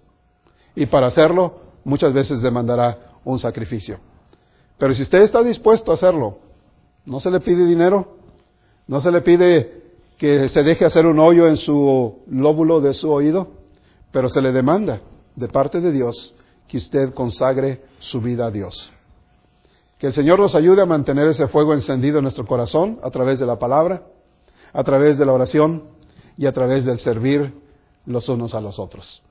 Y 0.75 0.87
para 0.87 1.09
hacerlo 1.09 1.61
muchas 1.85 2.13
veces 2.13 2.43
demandará 2.43 2.99
un 3.25 3.39
sacrificio. 3.39 3.99
Pero 4.79 4.95
si 4.95 5.03
usted 5.03 5.23
está 5.23 5.43
dispuesto 5.43 5.91
a 5.91 5.95
hacerlo, 5.95 6.39
no 7.05 7.21
se 7.21 7.31
le 7.31 7.41
pide 7.41 7.67
dinero, 7.67 8.17
no 8.87 9.01
se 9.01 9.11
le 9.11 9.23
pide 9.23 9.83
que 10.19 10.49
se 10.49 10.63
deje 10.63 10.85
hacer 10.85 11.07
un 11.07 11.19
hoyo 11.19 11.47
en 11.47 11.57
su 11.57 12.23
lóbulo 12.29 12.81
de 12.81 12.95
su 12.95 13.11
oído, 13.11 13.49
pero 14.17 14.31
se 14.31 14.41
le 14.41 14.51
demanda 14.51 15.03
de 15.35 15.47
parte 15.47 15.79
de 15.79 15.93
Dios 15.93 16.35
que 16.67 16.79
usted 16.79 17.13
consagre 17.13 17.83
su 17.99 18.19
vida 18.19 18.47
a 18.47 18.51
Dios. 18.51 18.91
Que 19.99 20.07
el 20.07 20.15
Señor 20.15 20.41
nos 20.41 20.55
ayude 20.55 20.81
a 20.81 20.87
mantener 20.87 21.27
ese 21.27 21.49
fuego 21.49 21.75
encendido 21.75 22.17
en 22.17 22.23
nuestro 22.23 22.47
corazón 22.47 22.99
a 23.03 23.11
través 23.11 23.39
de 23.41 23.45
la 23.45 23.59
palabra, 23.59 24.07
a 24.73 24.83
través 24.85 25.19
de 25.19 25.27
la 25.27 25.35
oración 25.35 25.85
y 26.39 26.47
a 26.47 26.53
través 26.53 26.87
del 26.87 26.99
servir 26.99 27.61
los 28.07 28.27
unos 28.31 28.55
a 28.55 28.63
los 28.63 28.79
otros. 28.79 29.23